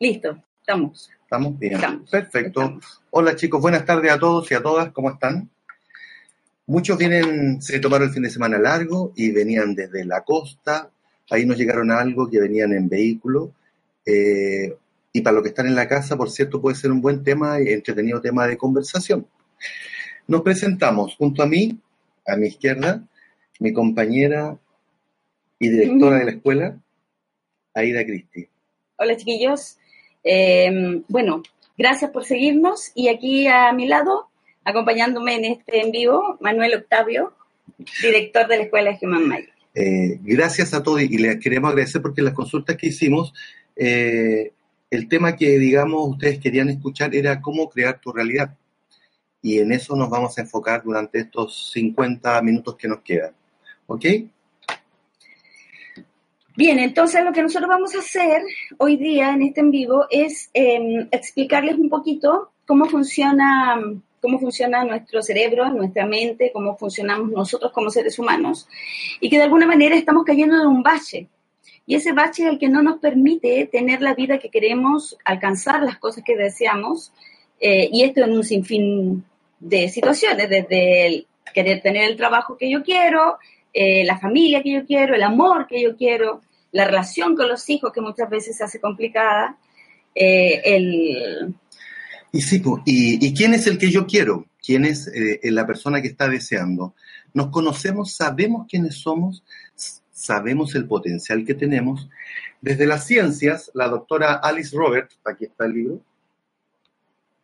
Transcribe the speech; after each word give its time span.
Listo, 0.00 0.42
estamos. 0.58 1.10
¿Estamos 1.24 1.58
bien? 1.58 1.74
Estamos. 1.74 2.10
Perfecto. 2.10 2.62
Estamos. 2.62 3.02
Hola 3.10 3.36
chicos, 3.36 3.60
buenas 3.60 3.84
tardes 3.84 4.10
a 4.10 4.18
todos 4.18 4.50
y 4.50 4.54
a 4.54 4.62
todas, 4.62 4.90
¿cómo 4.92 5.10
están? 5.10 5.50
Muchos 6.66 6.96
vienen, 6.96 7.60
se 7.60 7.78
tomaron 7.80 8.08
el 8.08 8.14
fin 8.14 8.22
de 8.22 8.30
semana 8.30 8.58
largo 8.58 9.12
y 9.14 9.30
venían 9.30 9.74
desde 9.74 10.06
la 10.06 10.22
costa, 10.22 10.90
ahí 11.28 11.44
nos 11.44 11.58
llegaron 11.58 11.90
a 11.90 12.00
algo 12.00 12.30
que 12.30 12.40
venían 12.40 12.72
en 12.72 12.88
vehículo. 12.88 13.52
eh, 14.06 14.74
y 15.12 15.20
para 15.20 15.34
los 15.34 15.42
que 15.42 15.50
están 15.50 15.66
en 15.66 15.74
la 15.74 15.86
casa, 15.86 16.16
por 16.16 16.30
cierto, 16.30 16.62
puede 16.62 16.76
ser 16.76 16.92
un 16.92 17.02
buen 17.02 17.22
tema 17.22 17.60
y 17.60 17.68
entretenido 17.68 18.22
tema 18.22 18.46
de 18.46 18.56
conversación. 18.56 19.26
Nos 20.28 20.40
presentamos 20.40 21.14
junto 21.16 21.42
a 21.42 21.46
mí, 21.46 21.78
a 22.26 22.36
mi 22.36 22.46
izquierda, 22.46 23.06
mi 23.58 23.74
compañera 23.74 24.56
y 25.58 25.68
directora 25.68 26.20
de 26.20 26.24
la 26.24 26.30
escuela, 26.30 26.80
Aida 27.74 28.02
Cristi. 28.02 28.48
Hola 28.96 29.14
chiquillos. 29.14 29.76
Eh, 30.24 31.02
bueno, 31.08 31.42
gracias 31.76 32.10
por 32.10 32.24
seguirnos 32.24 32.92
y 32.94 33.08
aquí 33.08 33.46
a 33.46 33.72
mi 33.72 33.86
lado, 33.86 34.28
acompañándome 34.64 35.36
en 35.36 35.44
este 35.44 35.80
en 35.80 35.90
vivo, 35.90 36.36
Manuel 36.40 36.74
Octavio, 36.74 37.32
director 38.02 38.46
de 38.48 38.56
la 38.58 38.62
Escuela 38.64 38.90
de 38.90 39.06
Human 39.06 39.28
Maya. 39.28 39.48
Eh, 39.74 40.18
gracias 40.22 40.74
a 40.74 40.82
todos 40.82 41.00
y 41.02 41.16
les 41.16 41.38
queremos 41.38 41.70
agradecer 41.70 42.02
porque 42.02 42.22
las 42.22 42.34
consultas 42.34 42.76
que 42.76 42.88
hicimos, 42.88 43.32
eh, 43.76 44.52
el 44.90 45.08
tema 45.08 45.36
que, 45.36 45.58
digamos, 45.58 46.10
ustedes 46.10 46.38
querían 46.38 46.68
escuchar 46.68 47.14
era 47.14 47.40
cómo 47.40 47.70
crear 47.70 48.00
tu 48.00 48.12
realidad. 48.12 48.56
Y 49.42 49.58
en 49.58 49.72
eso 49.72 49.96
nos 49.96 50.10
vamos 50.10 50.36
a 50.36 50.42
enfocar 50.42 50.82
durante 50.82 51.20
estos 51.20 51.70
50 51.72 52.42
minutos 52.42 52.76
que 52.76 52.88
nos 52.88 53.00
quedan. 53.00 53.32
¿Ok? 53.86 54.04
Bien, 56.56 56.78
entonces 56.80 57.24
lo 57.24 57.32
que 57.32 57.42
nosotros 57.42 57.68
vamos 57.68 57.94
a 57.94 58.00
hacer 58.00 58.42
hoy 58.78 58.96
día 58.96 59.30
en 59.30 59.42
este 59.42 59.60
en 59.60 59.70
vivo 59.70 60.06
es 60.10 60.50
eh, 60.52 61.06
explicarles 61.12 61.76
un 61.76 61.88
poquito 61.88 62.50
cómo 62.66 62.86
funciona, 62.86 63.80
cómo 64.20 64.38
funciona 64.40 64.84
nuestro 64.84 65.22
cerebro, 65.22 65.70
nuestra 65.70 66.06
mente, 66.06 66.50
cómo 66.52 66.76
funcionamos 66.76 67.30
nosotros 67.30 67.70
como 67.72 67.90
seres 67.90 68.18
humanos 68.18 68.68
y 69.20 69.30
que 69.30 69.36
de 69.36 69.44
alguna 69.44 69.66
manera 69.66 69.94
estamos 69.94 70.24
cayendo 70.24 70.60
en 70.60 70.66
un 70.66 70.82
bache. 70.82 71.28
Y 71.86 71.94
ese 71.94 72.12
bache 72.12 72.44
es 72.44 72.50
el 72.50 72.58
que 72.58 72.68
no 72.68 72.82
nos 72.82 72.98
permite 72.98 73.68
tener 73.70 74.02
la 74.02 74.14
vida 74.14 74.38
que 74.38 74.50
queremos, 74.50 75.16
alcanzar 75.24 75.82
las 75.82 75.98
cosas 75.98 76.24
que 76.24 76.36
deseamos, 76.36 77.12
eh, 77.60 77.88
y 77.92 78.02
esto 78.02 78.22
en 78.22 78.32
un 78.32 78.44
sinfín 78.44 79.24
de 79.58 79.88
situaciones, 79.88 80.48
desde 80.48 81.06
el 81.06 81.26
querer 81.52 81.80
tener 81.80 82.10
el 82.10 82.16
trabajo 82.16 82.56
que 82.56 82.70
yo 82.70 82.82
quiero, 82.82 83.38
eh, 83.72 84.04
la 84.04 84.18
familia 84.18 84.62
que 84.62 84.72
yo 84.72 84.86
quiero, 84.86 85.14
el 85.14 85.22
amor 85.22 85.66
que 85.66 85.82
yo 85.82 85.96
quiero, 85.96 86.42
la 86.72 86.84
relación 86.84 87.36
con 87.36 87.48
los 87.48 87.68
hijos 87.68 87.92
que 87.92 88.00
muchas 88.00 88.28
veces 88.28 88.56
se 88.56 88.64
hace 88.64 88.80
complicada, 88.80 89.56
eh, 90.14 90.60
el... 90.64 91.54
Y 92.32 92.40
sí, 92.42 92.62
y, 92.84 93.34
quién 93.34 93.54
es 93.54 93.66
el 93.66 93.78
que 93.78 93.90
yo 93.90 94.06
quiero? 94.06 94.46
¿Quién 94.64 94.84
es 94.84 95.08
eh, 95.08 95.40
la 95.50 95.66
persona 95.66 96.00
que 96.00 96.08
está 96.08 96.28
deseando? 96.28 96.94
Nos 97.34 97.48
conocemos, 97.48 98.12
sabemos 98.12 98.66
quiénes 98.68 98.96
somos, 98.96 99.42
sabemos 100.12 100.74
el 100.74 100.86
potencial 100.86 101.44
que 101.44 101.54
tenemos. 101.54 102.08
Desde 102.60 102.86
las 102.86 103.06
ciencias, 103.06 103.70
la 103.74 103.88
doctora 103.88 104.34
Alice 104.34 104.76
Robert, 104.76 105.10
aquí 105.24 105.46
está 105.46 105.64
el 105.64 105.72
libro, 105.72 106.00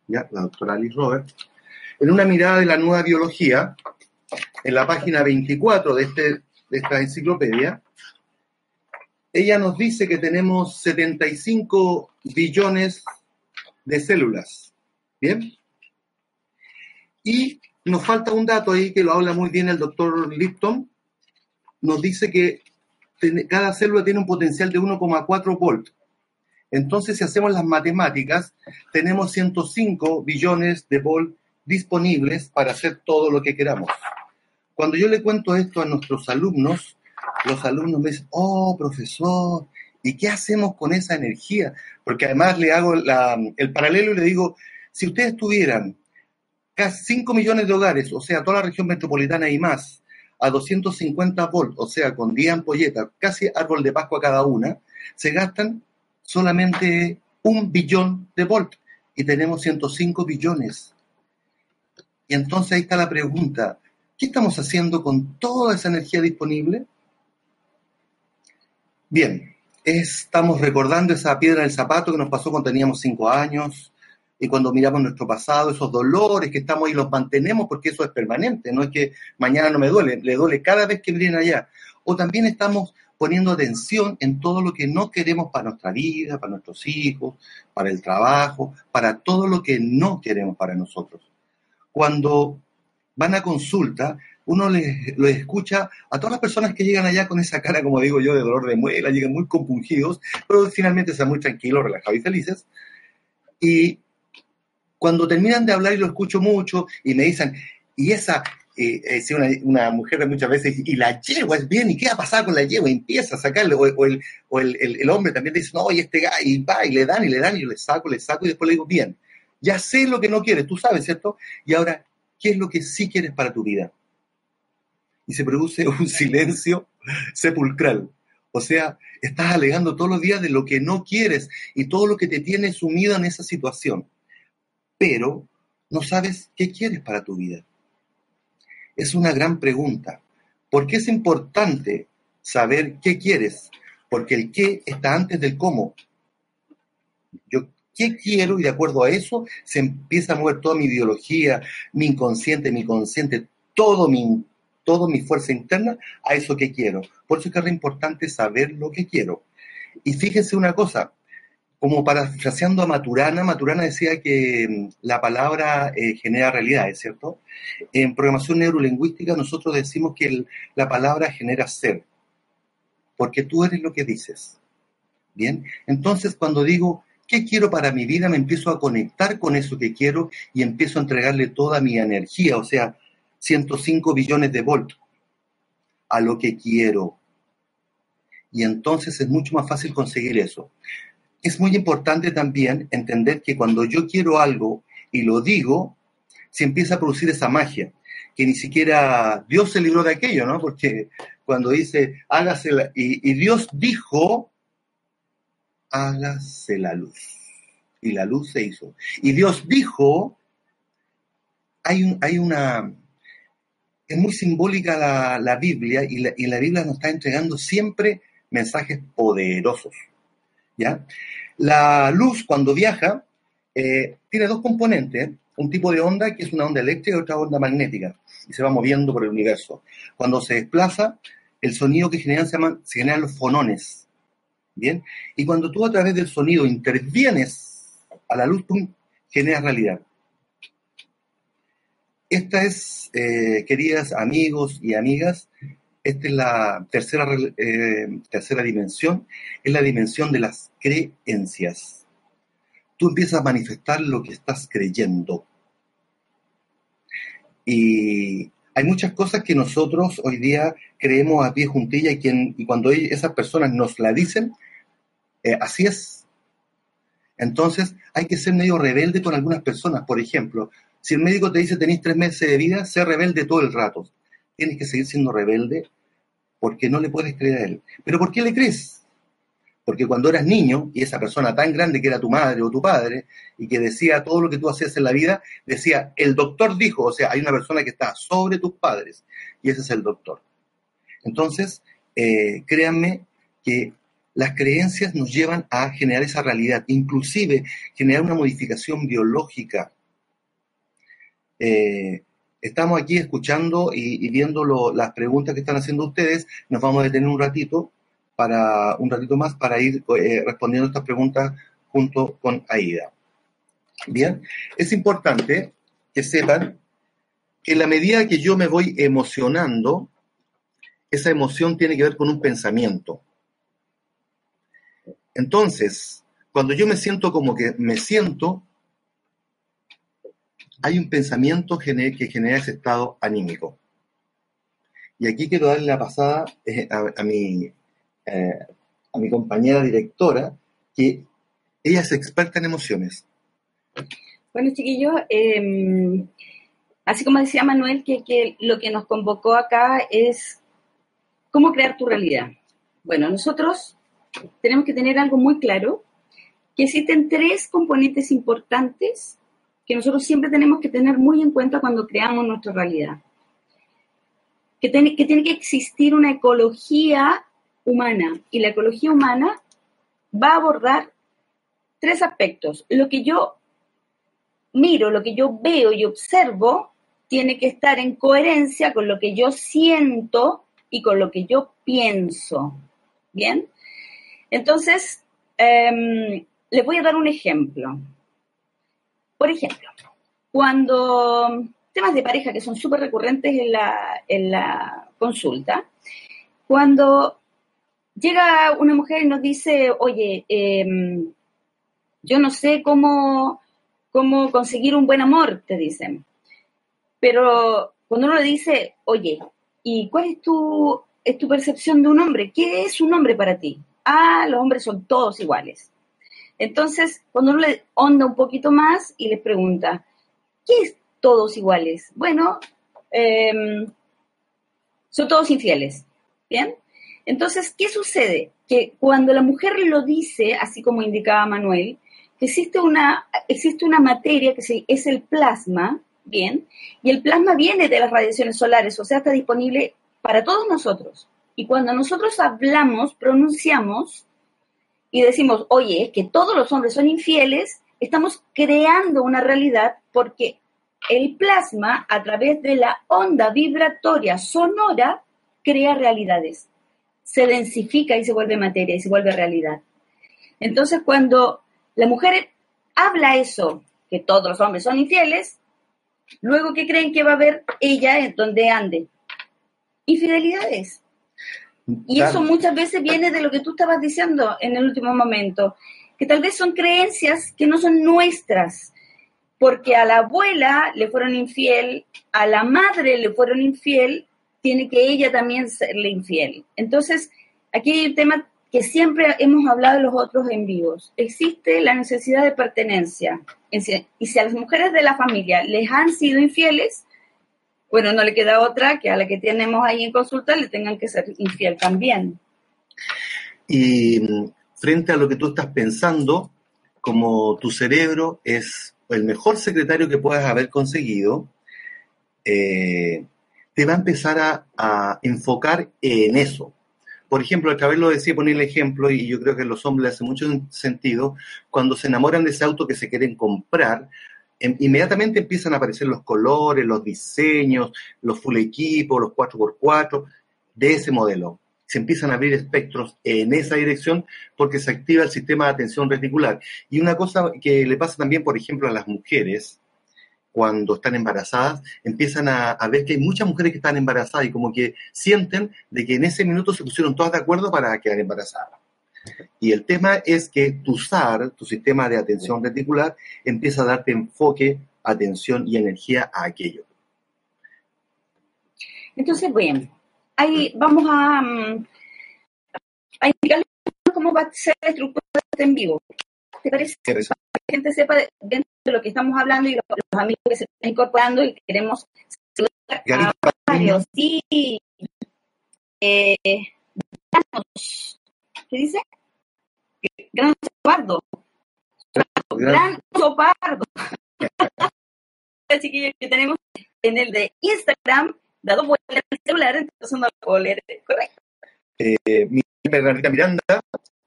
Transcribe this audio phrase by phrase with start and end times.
[0.07, 1.29] ya, la doctora Alice Robert,
[1.99, 3.75] en una mirada de la nueva biología,
[4.67, 6.41] en la página 24 de, este, de
[6.77, 7.81] esta enciclopedia,
[9.31, 13.05] ella nos dice que tenemos 75 billones
[13.85, 14.73] de células.
[15.21, 15.53] ¿Bien?
[17.23, 20.89] Y nos falta un dato ahí que lo habla muy bien el doctor Lipton.
[21.79, 22.61] Nos dice que
[23.47, 25.91] cada célula tiene un potencial de 1,4 volt.
[26.71, 28.53] Entonces, si hacemos las matemáticas,
[28.91, 33.89] tenemos 105 billones de volt disponibles para hacer todo lo que queramos.
[34.77, 36.99] Cuando yo le cuento esto a nuestros alumnos,
[37.45, 39.65] los alumnos me dicen, oh, profesor,
[40.03, 41.73] ¿y qué hacemos con esa energía?
[42.03, 44.55] Porque además le hago el paralelo y le digo,
[44.91, 45.97] si ustedes tuvieran
[46.75, 50.03] casi 5 millones de hogares, o sea, toda la región metropolitana y más,
[50.39, 54.77] a 250 volt, o sea, con 10 ampolletas, casi árbol de Pascua cada una,
[55.15, 55.81] se gastan
[56.21, 58.75] solamente un billón de volt
[59.15, 60.93] y tenemos 105 billones.
[62.27, 63.79] Y entonces ahí está la pregunta,
[64.17, 66.85] ¿qué estamos haciendo con toda esa energía disponible?
[69.09, 73.93] Bien, estamos recordando esa piedra del zapato que nos pasó cuando teníamos 5 años,
[74.39, 78.11] y cuando miramos nuestro pasado, esos dolores que estamos ahí los mantenemos porque eso es
[78.11, 81.69] permanente, no es que mañana no me duele, le duele cada vez que vienen allá.
[82.03, 86.51] O también estamos poniendo atención en todo lo que no queremos para nuestra vida, para
[86.51, 87.35] nuestros hijos,
[87.73, 91.21] para el trabajo, para todo lo que no queremos para nosotros.
[91.91, 92.61] Cuando
[93.17, 97.39] van a consulta, uno les, les escucha a todas las personas que llegan allá con
[97.41, 101.27] esa cara, como digo yo, de dolor de muela, llegan muy compungidos, pero finalmente están
[101.27, 102.65] muy tranquilos, relajados y felices.
[103.59, 103.99] Y
[104.97, 107.53] cuando terminan de hablar y lo escucho mucho y me dicen,
[107.95, 108.43] y esa,
[108.75, 112.07] eh, eh, si una, una mujer muchas veces, y la yegua es bien, ¿y qué
[112.07, 112.89] va a pasar con la yegua?
[112.89, 116.21] Y empieza a sacarle, o, el, o el, el- hombre también dice, no, y este
[116.43, 118.49] y va, y le dan, y le dan, y yo le saco, le saco, y
[118.49, 119.17] después le digo, bien,
[119.61, 121.37] ya sé lo que no quieres, tú sabes, ¿cierto?
[121.65, 122.05] Y ahora,
[122.39, 123.91] ¿qué es lo que sí quieres para tu vida?
[125.25, 126.87] Y se produce un silencio
[127.33, 128.09] sepulcral.
[128.51, 132.17] O sea, estás alegando todos los días de lo que no quieres y todo lo
[132.17, 134.07] que te tiene sumido en esa situación
[134.97, 135.47] pero
[135.89, 137.63] no sabes qué quieres para tu vida.
[138.95, 140.21] Es una gran pregunta.
[140.69, 142.07] ¿Por qué es importante
[142.41, 143.69] saber qué quieres?
[144.09, 145.95] Porque el qué está antes del cómo.
[147.49, 147.67] Yo
[147.97, 151.61] qué quiero y de acuerdo a eso se empieza a mover toda mi ideología,
[151.93, 154.45] mi inconsciente, mi consciente, todo mi,
[154.83, 157.01] todo mi fuerza interna a eso que quiero.
[157.27, 159.43] Por eso es que es re importante saber lo que quiero.
[160.03, 161.11] Y fíjense una cosa,
[161.79, 167.39] como parafraseando a Maturana, Maturana decía que mm, la palabra eh, genera realidades, ¿cierto?
[167.93, 170.45] En programación neurolingüística nosotros decimos que
[170.75, 172.03] la palabra genera ser,
[173.15, 174.59] porque tú eres lo que dices.
[175.35, 178.29] Bien, entonces cuando digo, ¿qué quiero para mi vida?
[178.29, 182.57] Me empiezo a conectar con eso que quiero y empiezo a entregarle toda mi energía,
[182.57, 182.97] o sea,
[183.39, 184.99] 105 billones de voltios
[186.09, 187.19] a lo que quiero.
[188.51, 190.71] Y entonces es mucho más fácil conseguir eso
[191.41, 195.97] es muy importante también entender que cuando yo quiero algo y lo digo,
[196.49, 197.91] se empieza a producir esa magia,
[198.35, 200.59] que ni siquiera Dios se libró de aquello, ¿no?
[200.59, 201.09] Porque
[201.45, 204.51] cuando dice, hágase y, Dios dijo,
[205.91, 207.17] hágase la luz.
[208.01, 208.93] Y la luz se hizo.
[209.21, 210.37] Y Dios dijo,
[211.83, 212.93] hay, un, hay una,
[214.07, 218.21] es muy simbólica la, la Biblia y la, y la Biblia nos está entregando siempre
[218.49, 219.93] mensajes poderosos.
[220.77, 221.05] ¿ya?
[221.57, 223.25] La luz, cuando viaja,
[223.73, 227.37] eh, tiene dos componentes, un tipo de onda que es una onda eléctrica y otra
[227.37, 228.15] onda magnética,
[228.47, 229.83] y se va moviendo por el universo.
[230.15, 231.19] Cuando se desplaza,
[231.61, 234.06] el sonido que generan se, llaman, se generan los fonones,
[234.77, 235.03] ¿bien?
[235.35, 237.97] Y cuando tú a través del sonido intervienes
[238.27, 238.87] a la luz, ¡pum!,
[239.29, 240.01] generas realidad.
[242.29, 245.49] Esta es, eh, queridas amigos y amigas,
[246.03, 247.27] esta es la tercera,
[247.57, 249.27] eh, tercera dimensión,
[249.63, 252.05] es la dimensión de las creencias.
[252.97, 255.45] Tú empiezas a manifestar lo que estás creyendo.
[257.65, 262.63] Y hay muchas cosas que nosotros hoy día creemos a pie juntilla y, quien, y
[262.63, 264.53] cuando esas personas nos la dicen,
[265.41, 266.27] eh, así es.
[267.39, 270.03] Entonces hay que ser medio rebelde con algunas personas.
[270.05, 270.69] Por ejemplo,
[271.01, 274.07] si el médico te dice tenéis tres meses de vida, sé rebelde todo el rato.
[274.55, 275.89] Tienes que seguir siendo rebelde
[276.59, 277.81] porque no le puedes creer a él.
[278.03, 278.96] ¿Pero por qué le crees?
[279.87, 282.81] Porque cuando eras niño y esa persona tan grande que era tu madre o tu
[282.81, 283.25] padre
[283.57, 287.05] y que decía todo lo que tú hacías en la vida, decía, el doctor dijo,
[287.05, 289.23] o sea, hay una persona que está sobre tus padres
[289.63, 290.41] y ese es el doctor.
[291.23, 291.81] Entonces,
[292.17, 293.27] eh, créanme
[293.63, 293.93] que
[294.33, 297.63] las creencias nos llevan a generar esa realidad, inclusive
[297.95, 299.93] generar una modificación biológica.
[301.59, 302.23] Eh,
[302.61, 306.45] estamos aquí escuchando y, viendo las preguntas que están haciendo ustedes.
[306.67, 307.93] Nos vamos a detener un ratito
[308.37, 311.53] para un ratito más para ir eh, respondiendo estas preguntas
[311.87, 313.11] junto con Aida.
[314.05, 314.43] Bien,
[314.77, 315.73] es importante
[316.13, 316.79] que sepan
[317.63, 320.07] que en la medida que yo me voy emocionando,
[321.09, 323.21] esa emoción tiene que ver con un pensamiento.
[325.33, 328.63] Entonces, cuando yo me siento como que me siento,
[330.83, 333.79] hay un pensamiento que genera ese estado anímico.
[335.19, 337.73] Y aquí quiero darle la pasada eh, a, mi,
[338.27, 338.59] eh,
[339.13, 340.55] a mi compañera directora,
[340.95, 341.25] que
[341.83, 343.25] ella es experta en emociones.
[344.53, 346.27] Bueno, chiquillos, em,
[347.05, 350.61] así como decía Manuel, que, que lo que nos convocó acá es
[351.51, 352.51] cómo crear tu realidad.
[353.03, 353.97] Bueno, nosotros
[354.61, 356.03] tenemos que tener algo muy claro,
[356.75, 359.37] que existen tres componentes importantes
[359.87, 363.21] que nosotros siempre tenemos que tener muy en cuenta cuando creamos nuestra realidad.
[364.81, 367.46] Que, tiene que existir una ecología
[367.87, 369.61] humana y la ecología humana
[370.31, 371.11] va a abordar
[371.99, 372.85] tres aspectos.
[372.89, 373.55] Lo que yo
[374.73, 376.91] miro, lo que yo veo y observo,
[377.27, 381.73] tiene que estar en coherencia con lo que yo siento y con lo que yo
[381.85, 382.77] pienso.
[383.31, 383.67] ¿Bien?
[384.51, 385.23] Entonces,
[385.57, 387.99] em, les voy a dar un ejemplo.
[389.37, 389.89] Por ejemplo,
[390.51, 395.85] cuando temas de pareja que son súper recurrentes en la, en la consulta,
[396.67, 397.39] cuando
[398.19, 401.33] llega una mujer y nos dice, oye, em,
[402.23, 403.61] yo no sé cómo,
[404.11, 406.25] cómo conseguir un buen amor, te dicen.
[407.19, 409.39] Pero cuando uno le dice, oye,
[409.83, 412.51] ¿y cuál es tu, es tu percepción de un hombre?
[412.51, 413.79] ¿Qué es un hombre para ti?
[414.03, 415.91] Ah, los hombres son todos iguales.
[416.57, 420.03] Entonces, cuando uno le onda un poquito más y les pregunta,
[420.65, 422.11] ¿qué es todos iguales?
[422.15, 422.59] Bueno,
[423.11, 423.87] em,
[425.09, 426.03] son todos infieles.
[426.49, 426.75] ¿Bien?
[427.27, 428.51] Entonces, ¿qué sucede?
[428.69, 431.97] Que cuando la mujer lo dice, así como indicaba Manuel,
[432.39, 436.65] que existe una, existe una materia que es el plasma, ¿bien?
[437.03, 441.27] Y el plasma viene de las radiaciones solares, o sea, está disponible para todos nosotros.
[441.57, 444.25] Y cuando nosotros hablamos, pronunciamos,
[445.11, 450.61] y decimos, oye, es que todos los hombres son infieles, estamos creando una realidad porque
[451.09, 455.23] el plasma, a través de la onda vibratoria sonora,
[455.61, 456.69] crea realidades.
[457.27, 459.81] Se densifica y se vuelve materia y se vuelve realidad.
[460.61, 461.61] Entonces, cuando
[461.97, 462.49] La mujer
[462.95, 465.59] habla eso, que todos los hombres son infieles,
[466.41, 469.07] luego ¿qué creen que va a haber ella en donde ande?
[470.05, 471.01] Infidelidades.
[472.07, 475.75] Y eso muchas veces viene de lo que tú estabas diciendo en el último momento,
[476.19, 478.93] que tal vez son creencias que no son nuestras,
[479.57, 484.26] porque a la abuela le fueron infiel, a la madre le fueron infiel,
[484.67, 486.65] tiene que ella también serle infiel.
[486.75, 487.31] Entonces,
[487.71, 491.13] aquí hay un tema que siempre hemos hablado los otros en vivos.
[491.15, 493.39] Existe la necesidad de pertenencia.
[493.71, 493.79] Y
[494.27, 497.05] si a las mujeres de la familia les han sido infieles,
[497.89, 500.97] bueno, no le queda otra que a la que tenemos ahí en consulta le tengan
[500.97, 502.37] que ser infiel también.
[503.69, 506.51] Y mm, frente a lo que tú estás pensando,
[506.99, 511.47] como tu cerebro es el mejor secretario que puedas haber conseguido,
[512.43, 513.23] eh,
[513.77, 516.73] te va a empezar a, enfocar en eso.
[517.29, 519.85] Por ejemplo, el cabello lo decía, poner el ejemplo, y yo creo que a los
[519.85, 521.35] hombres hace mucho sentido,
[521.69, 524.09] cuando se enamoran de ese auto que se quieren comprar,
[524.59, 527.91] Em, inmediatamente empiezan a aparecer los colores, los diseños,
[528.21, 530.25] los full equipos, los 4x4
[530.75, 531.59] de ese modelo.
[531.85, 534.25] Se empiezan a abrir espectros en esa dirección
[534.57, 536.59] porque se activa el sistema de atención reticular.
[536.89, 539.79] Y una cosa que le pasa también, por ejemplo, a las mujeres,
[540.57, 544.73] cuando están embarazadas, empiezan a, ver que hay muchas mujeres que están embarazadas y como
[544.73, 548.79] que sienten de que en ese minuto se pusieron todas de acuerdo para quedar embarazadas.
[549.59, 554.11] Y el tema es que tu SAR, tu sistema de atención reticular, empieza a darte
[554.11, 556.85] enfoque, atención y energía a aquello.
[559.15, 559.87] Entonces, bueno,
[560.37, 561.85] ahí vamos a, mm,
[563.19, 563.67] a indicarles
[564.11, 565.21] cómo va a ser la estructura
[565.51, 566.01] este en vivo.
[566.67, 566.95] ¿Te parece?
[567.01, 567.21] Que la
[567.71, 570.91] gente sepa dentro de lo que estamos hablando y los, los amigos que se están
[570.91, 572.05] incorporando y queremos
[572.53, 574.03] saludar a varios.
[574.13, 574.41] Sí.
[576.01, 576.35] Eh,
[578.69, 578.99] ¿Qué dice?
[580.33, 581.23] Gran Sopardo.
[582.49, 583.85] Gran Sopardo.
[585.81, 586.57] Chiquillos que tenemos
[587.01, 591.41] en el de Instagram, dado vuelta el celular, entonces no lo puedo leer correcto.
[591.97, 593.63] Eh, mi Bernardita Miranda,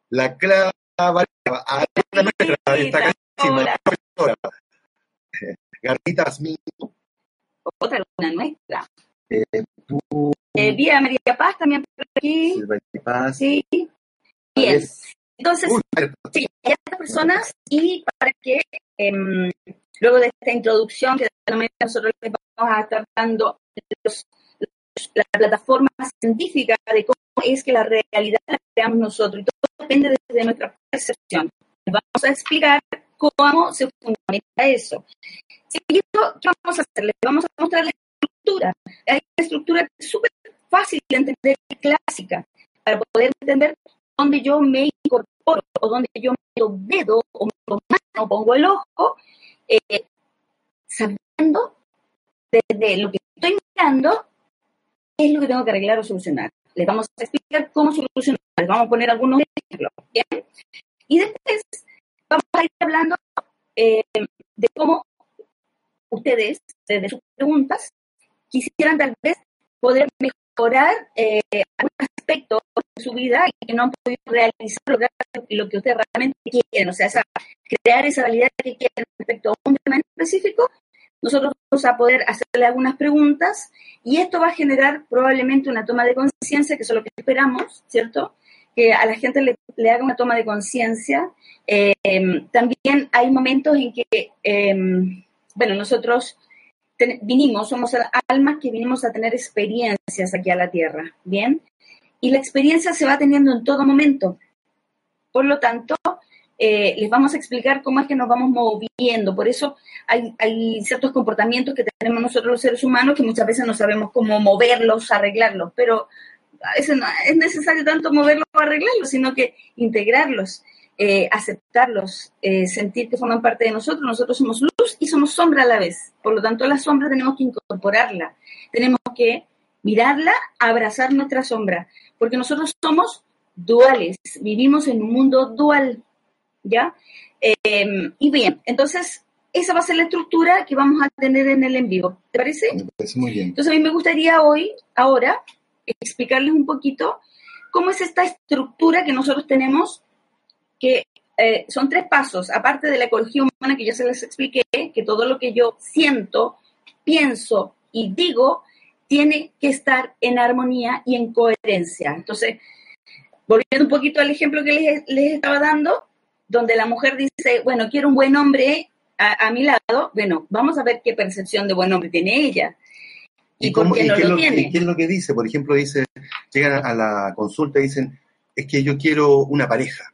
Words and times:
la 0.08 0.38
clava, 0.38 0.72
a 1.08 1.84
la 2.12 2.22
nuestra, 2.22 2.76
está 2.76 3.12
profesora. 3.82 4.34
Garritas 5.82 6.40
mío. 6.40 6.56
Otra 7.78 8.02
una 8.18 8.32
nuestra. 8.32 8.86
Eh, 9.30 9.64
tú, 9.86 10.32
eh, 10.54 10.72
Vía 10.72 11.00
María 11.00 11.18
Paz 11.38 11.56
también 11.58 11.84
por 11.96 12.06
aquí. 12.14 12.62
Paz. 13.02 13.38
Sí. 13.38 13.64
Bien. 14.54 14.82
Entonces, 15.38 15.70
sí, 16.32 16.46
otras 16.62 16.98
personas 16.98 17.54
y 17.70 18.04
para 18.18 18.32
que 18.42 18.60
eh, 18.98 19.12
luego 20.00 20.18
de 20.18 20.26
esta 20.26 20.52
introducción 20.52 21.16
que 21.16 21.28
nosotros 21.80 22.12
les 22.20 22.32
vamos 22.32 22.76
a 22.76 22.80
estar 22.82 23.04
dando 23.16 23.58
la 25.14 25.24
plataforma 25.32 25.88
científica 26.20 26.76
de 26.92 27.06
cómo 27.06 27.16
es 27.42 27.64
que 27.64 27.72
la 27.72 27.84
realidad 27.84 28.40
la 28.46 28.58
creamos 28.74 28.98
nosotros 28.98 29.42
y 29.42 29.44
todo 29.44 29.69
depende 29.80 30.16
de, 30.28 30.44
nuestra 30.44 30.76
percepción. 30.90 31.50
Vamos 31.86 32.24
a 32.24 32.28
explicar 32.28 32.80
cómo 33.16 33.72
se 33.72 33.88
fundamenta 34.00 34.66
eso. 34.66 35.04
Seguido, 35.68 36.38
¿qué 36.40 36.50
vamos 36.62 36.78
a 36.78 36.82
hacer? 36.82 37.04
Les 37.04 37.14
vamos 37.24 37.44
a 37.44 37.48
mostrar 37.62 37.84
la 37.84 37.90
estructura. 37.90 38.72
Una 39.06 39.20
estructura 39.36 39.88
súper 39.98 40.30
fácil 40.68 41.00
de 41.08 41.16
entender 41.16 41.56
y 41.68 41.76
clásica 41.76 42.46
para 42.84 43.00
poder 43.12 43.32
entender 43.40 43.74
donde 44.16 44.40
yo 44.40 44.60
me 44.60 44.90
incorporo 45.04 45.62
o 45.80 45.88
donde 45.88 46.08
yo 46.14 46.32
meto 46.32 46.76
dedo 46.78 47.22
o 47.32 47.46
meto 47.46 47.82
mano, 47.88 48.28
pongo 48.28 48.54
el 48.54 48.64
ojo, 48.66 49.16
eh, 49.66 50.04
sabiendo 50.86 51.76
desde 52.50 52.96
lo 52.98 53.10
que 53.10 53.18
estoy 53.34 53.56
mirando 53.74 54.26
qué 55.16 55.26
es 55.26 55.32
lo 55.32 55.40
que 55.40 55.46
tengo 55.46 55.64
que 55.64 55.70
arreglar 55.70 55.98
o 55.98 56.04
solucionar. 56.04 56.50
Les 56.74 56.86
vamos 56.86 57.06
a 57.18 57.22
explicar 57.22 57.70
cómo 57.72 57.92
solucionar, 57.92 58.40
les 58.58 58.68
vamos 58.68 58.86
a 58.86 58.88
poner 58.88 59.10
algunos 59.10 59.42
ejemplos. 59.42 59.92
¿bien? 60.12 60.44
Y 61.08 61.18
después 61.18 61.62
vamos 62.28 62.44
a 62.52 62.64
ir 62.64 62.70
hablando 62.80 63.16
eh, 63.76 64.02
de 64.56 64.68
cómo 64.76 65.04
ustedes, 66.10 66.60
desde 66.86 67.08
sus 67.08 67.20
preguntas, 67.36 67.92
quisieran 68.48 68.98
tal 68.98 69.14
vez 69.22 69.36
poder 69.80 70.08
mejorar 70.18 71.08
eh, 71.16 71.40
algún 71.78 71.96
aspecto 71.98 72.60
de 72.74 73.02
su 73.02 73.12
vida 73.12 73.44
y 73.46 73.66
que 73.66 73.74
no 73.74 73.84
han 73.84 73.92
podido 73.92 74.20
realizar 74.26 74.82
lo 75.48 75.68
que 75.68 75.76
ustedes 75.78 75.96
realmente 76.14 76.38
quieren, 76.44 76.88
o 76.88 76.92
sea, 76.92 77.06
esa, 77.06 77.22
crear 77.64 78.04
esa 78.06 78.22
realidad 78.22 78.48
que 78.56 78.76
quieren 78.76 79.04
respecto 79.18 79.50
a 79.50 79.54
un 79.64 79.76
tema 79.82 79.96
específico, 79.98 80.70
nosotros 81.22 81.52
vamos 81.70 81.84
a 81.84 81.96
poder 81.96 82.24
hacerle 82.26 82.66
algunas 82.66 82.96
preguntas 82.96 83.70
y 84.02 84.18
esto 84.18 84.40
va 84.40 84.48
a 84.48 84.54
generar 84.54 85.04
probablemente 85.08 85.70
una 85.70 85.84
toma 85.84 86.04
de 86.04 86.14
conciencia, 86.14 86.76
que 86.76 86.82
es 86.82 86.90
lo 86.90 87.02
que 87.02 87.10
esperamos, 87.16 87.84
¿cierto? 87.88 88.34
Que 88.74 88.92
a 88.92 89.04
la 89.06 89.14
gente 89.14 89.42
le, 89.42 89.90
haga 89.90 90.04
una 90.04 90.16
toma 90.16 90.34
de 90.34 90.44
conciencia. 90.44 91.30
Eh, 91.66 91.94
también 92.52 93.08
hay 93.12 93.30
momentos 93.30 93.76
en 93.76 93.92
que, 93.92 94.32
eh, 94.42 94.74
bueno, 95.54 95.74
nosotros 95.74 96.36
vinimos, 97.22 97.68
somos 97.68 97.94
almas 98.28 98.58
que 98.60 98.70
vinimos 98.70 99.04
a 99.04 99.12
tener 99.12 99.34
experiencias 99.34 100.34
aquí 100.34 100.50
a 100.50 100.56
la 100.56 100.70
Tierra, 100.70 101.14
¿bien? 101.24 101.60
Y 102.20 102.30
la 102.30 102.38
experiencia 102.38 102.92
se 102.92 103.06
va 103.06 103.18
teniendo 103.18 103.52
en 103.52 103.64
todo 103.64 103.84
momento. 103.84 104.38
Por 105.32 105.44
lo 105.44 105.58
tanto, 105.58 105.94
eh, 106.60 106.94
les 106.98 107.08
vamos 107.08 107.32
a 107.32 107.38
explicar 107.38 107.82
cómo 107.82 108.00
es 108.00 108.06
que 108.06 108.14
nos 108.14 108.28
vamos 108.28 108.50
moviendo. 108.50 109.34
Por 109.34 109.48
eso 109.48 109.76
hay, 110.06 110.34
ciertos 110.84 111.10
comportamientos 111.10 111.74
que 111.74 111.84
tenemos 111.98 112.22
nosotros 112.22 112.52
los 112.52 112.60
seres 112.60 112.84
humanos 112.84 113.16
que 113.16 113.22
muchas 113.22 113.46
veces 113.46 113.66
no 113.66 113.74
sabemos 113.74 114.12
cómo 114.12 114.38
moverlos, 114.38 115.10
arreglarlos, 115.10 115.72
pero 115.74 116.08
a 116.62 116.74
veces 116.74 116.96
no 116.96 117.06
es 117.26 117.36
necesario 117.36 117.84
tanto 117.84 118.12
moverlos 118.12 118.44
o 118.52 118.60
arreglarlos, 118.60 119.08
sino 119.08 119.34
que 119.34 119.54
integrarlos 119.76 120.62
eh, 121.02 121.30
aceptarlos, 121.32 122.30
eh, 122.42 122.66
sentir 122.66 123.08
que 123.08 123.16
forman 123.16 123.40
parte 123.40 123.64
de 123.64 123.70
nosotros. 123.70 124.02
Nosotros 124.02 124.36
somos 124.36 124.60
luz 124.60 124.98
y 124.98 125.06
somos 125.06 125.30
sombra 125.30 125.62
a 125.62 125.66
la 125.66 125.78
vez. 125.78 126.12
Por 126.22 126.34
lo 126.34 126.42
tanto, 126.42 126.66
la 126.66 126.76
sombra 126.76 127.08
tenemos 127.08 127.38
que 127.38 127.44
incorporarla. 127.44 128.34
Tenemos 128.70 129.00
que 129.16 129.46
mirarla, 129.82 130.32
abrazar 130.58 131.14
nuestra 131.14 131.42
sombra, 131.42 131.88
porque 132.18 132.36
nosotros 132.36 132.76
somos 132.82 133.24
duales, 133.56 134.18
vivimos 134.42 134.88
en 134.88 135.02
un 135.02 135.10
mundo 135.10 135.46
dual, 135.46 136.02
¿ya? 136.62 136.94
Eh, 137.40 138.12
y 138.18 138.30
bien, 138.30 138.60
entonces, 138.64 139.24
esa 139.52 139.72
va 139.74 139.80
a 139.80 139.82
ser 139.82 139.96
la 139.96 140.04
estructura 140.04 140.64
que 140.64 140.74
vamos 140.74 141.02
a 141.02 141.08
tener 141.08 141.48
en 141.48 141.64
el 141.64 141.76
en 141.76 141.88
vivo. 141.88 142.18
¿Te 142.30 142.38
parece? 142.38 142.72
Me 142.74 142.84
parece 142.96 143.18
muy 143.18 143.32
bien. 143.32 143.48
Entonces, 143.48 143.72
a 143.72 143.76
mí 143.76 143.82
me 143.82 143.90
gustaría 143.90 144.42
hoy, 144.42 144.72
ahora, 144.94 145.42
explicarles 145.86 146.52
un 146.52 146.66
poquito 146.66 147.20
cómo 147.70 147.90
es 147.90 148.00
esta 148.00 148.24
estructura 148.24 149.04
que 149.04 149.12
nosotros 149.12 149.46
tenemos 149.46 150.02
que 150.78 151.04
eh, 151.36 151.64
son 151.68 151.88
tres 151.88 152.04
pasos, 152.08 152.50
aparte 152.50 152.90
de 152.90 152.98
la 152.98 153.06
ecología 153.06 153.42
humana 153.42 153.76
que 153.76 153.86
ya 153.86 153.94
se 153.94 154.04
les 154.04 154.22
expliqué, 154.22 154.62
que 154.70 155.02
todo 155.02 155.24
lo 155.24 155.38
que 155.38 155.52
yo 155.52 155.76
siento, 155.78 156.58
pienso 157.02 157.74
y 157.92 158.12
digo 158.12 158.62
tiene 159.06 159.50
que 159.60 159.68
estar 159.68 160.14
en 160.20 160.38
armonía 160.38 161.02
y 161.04 161.16
en 161.16 161.32
coherencia. 161.32 162.12
Entonces, 162.14 162.58
volviendo 163.48 163.86
un 163.86 163.88
poquito 163.88 164.20
al 164.20 164.30
ejemplo 164.30 164.62
que 164.62 164.72
les, 164.72 165.02
les 165.08 165.32
estaba 165.32 165.58
dando, 165.58 166.04
donde 166.50 166.74
la 166.74 166.84
mujer 166.84 167.16
dice, 167.16 167.60
bueno, 167.64 167.88
quiero 167.88 168.08
un 168.08 168.14
buen 168.14 168.34
hombre 168.34 168.90
a, 169.16 169.50
mi 169.50 169.62
lado, 169.62 170.10
bueno, 170.14 170.46
vamos 170.48 170.78
a 170.78 170.82
ver 170.82 171.02
qué 171.04 171.14
percepción 171.14 171.68
de 171.68 171.74
buen 171.74 171.92
hombre 171.92 172.08
tiene 172.08 172.36
ella. 172.36 172.74
¿Y, 173.58 173.70
por 173.70 173.92
qué 173.92 174.04
no 174.04 174.16
lo, 174.16 174.36
tiene? 174.36 174.70
¿Qué 174.70 174.78
es 174.78 174.84
lo 174.84 174.96
que 174.96 175.06
dice? 175.06 175.34
Por 175.34 175.46
ejemplo, 175.46 175.74
dice, 175.74 176.06
llegan 176.52 176.84
a 176.84 176.94
la 176.94 177.34
consulta 177.36 177.78
y 177.78 177.82
dicen, 177.82 178.18
es 178.56 178.66
que 178.66 178.82
yo 178.82 178.96
quiero 178.96 179.44
una 179.44 179.68
pareja. 179.68 180.12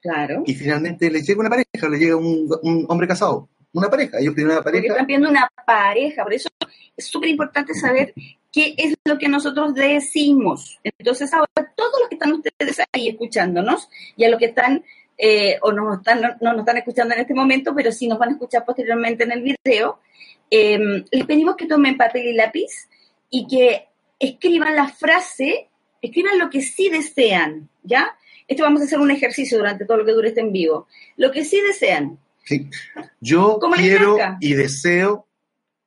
Claro. 0.00 0.44
Y 0.46 0.54
finalmente 0.54 1.10
le 1.10 1.22
llega 1.22 1.40
una 1.40 1.50
pareja, 1.50 1.88
le 1.88 1.98
llega 1.98 2.16
un, 2.16 2.86
hombre 2.88 3.08
casado, 3.08 3.48
una 3.72 3.90
pareja, 3.90 4.18
ellos 4.18 4.34
piden 4.34 4.52
una 4.52 4.62
pareja. 4.62 4.82
Porque 4.82 4.92
están 4.92 5.06
pidiendo 5.06 5.28
una 5.28 5.48
pareja, 5.66 6.22
por 6.22 6.32
eso 6.32 6.48
es 6.96 7.04
súper 7.04 7.28
importante 7.28 7.74
saber 7.74 8.14
qué 8.52 8.74
es 8.78 8.94
lo 9.04 9.18
que 9.18 9.28
nosotros 9.28 9.74
decimos. 9.74 10.78
Entonces 10.84 11.32
ahora 11.34 11.72
todos 11.74 12.00
los 12.00 12.08
que 12.08 12.14
están 12.14 12.32
ustedes 12.32 12.80
ahí 12.92 13.08
escuchándonos 13.08 13.88
y 14.16 14.24
a 14.24 14.30
los 14.30 14.38
que 14.38 14.46
están 14.46 14.84
eh, 15.16 15.58
o 15.62 15.72
no, 15.72 15.94
están, 15.94 16.20
no, 16.40 16.52
nos 16.52 16.60
están 16.60 16.78
escuchando 16.78 17.14
en 17.14 17.20
este 17.20 17.34
momento, 17.34 17.74
pero 17.74 17.92
sí 17.92 18.08
nos 18.08 18.18
van 18.18 18.30
a 18.30 18.32
escuchar 18.32 18.64
posteriormente 18.64 19.24
en 19.24 19.32
el 19.32 19.42
video, 19.42 20.00
em, 20.50 21.04
les 21.10 21.26
pedimos 21.26 21.56
que 21.56 21.66
tomen 21.66 21.96
papel 21.96 22.26
y 22.26 22.34
lápiz 22.34 22.88
y 23.30 23.46
que 23.46 23.86
escriban 24.18 24.76
la 24.76 24.88
frase, 24.88 25.68
escriban 26.00 26.38
lo 26.38 26.50
que 26.50 26.62
sí 26.62 26.88
desean, 26.88 27.68
¿ya? 27.82 28.16
Esto 28.48 28.64
vamos 28.64 28.82
a 28.82 28.84
hacer 28.84 28.98
un 28.98 29.10
ejercicio 29.10 29.58
durante 29.58 29.84
todo 29.84 29.98
lo 29.98 30.04
que 30.04 30.12
dure 30.12 30.28
este 30.28 30.40
en 30.40 30.52
vivo. 30.52 30.86
Lo 31.16 31.30
que 31.30 31.44
sí 31.44 31.60
desean. 31.60 32.18
Sí. 32.44 32.68
Yo 33.20 33.58
quiero 33.76 34.16
y 34.40 34.54
deseo. 34.54 35.26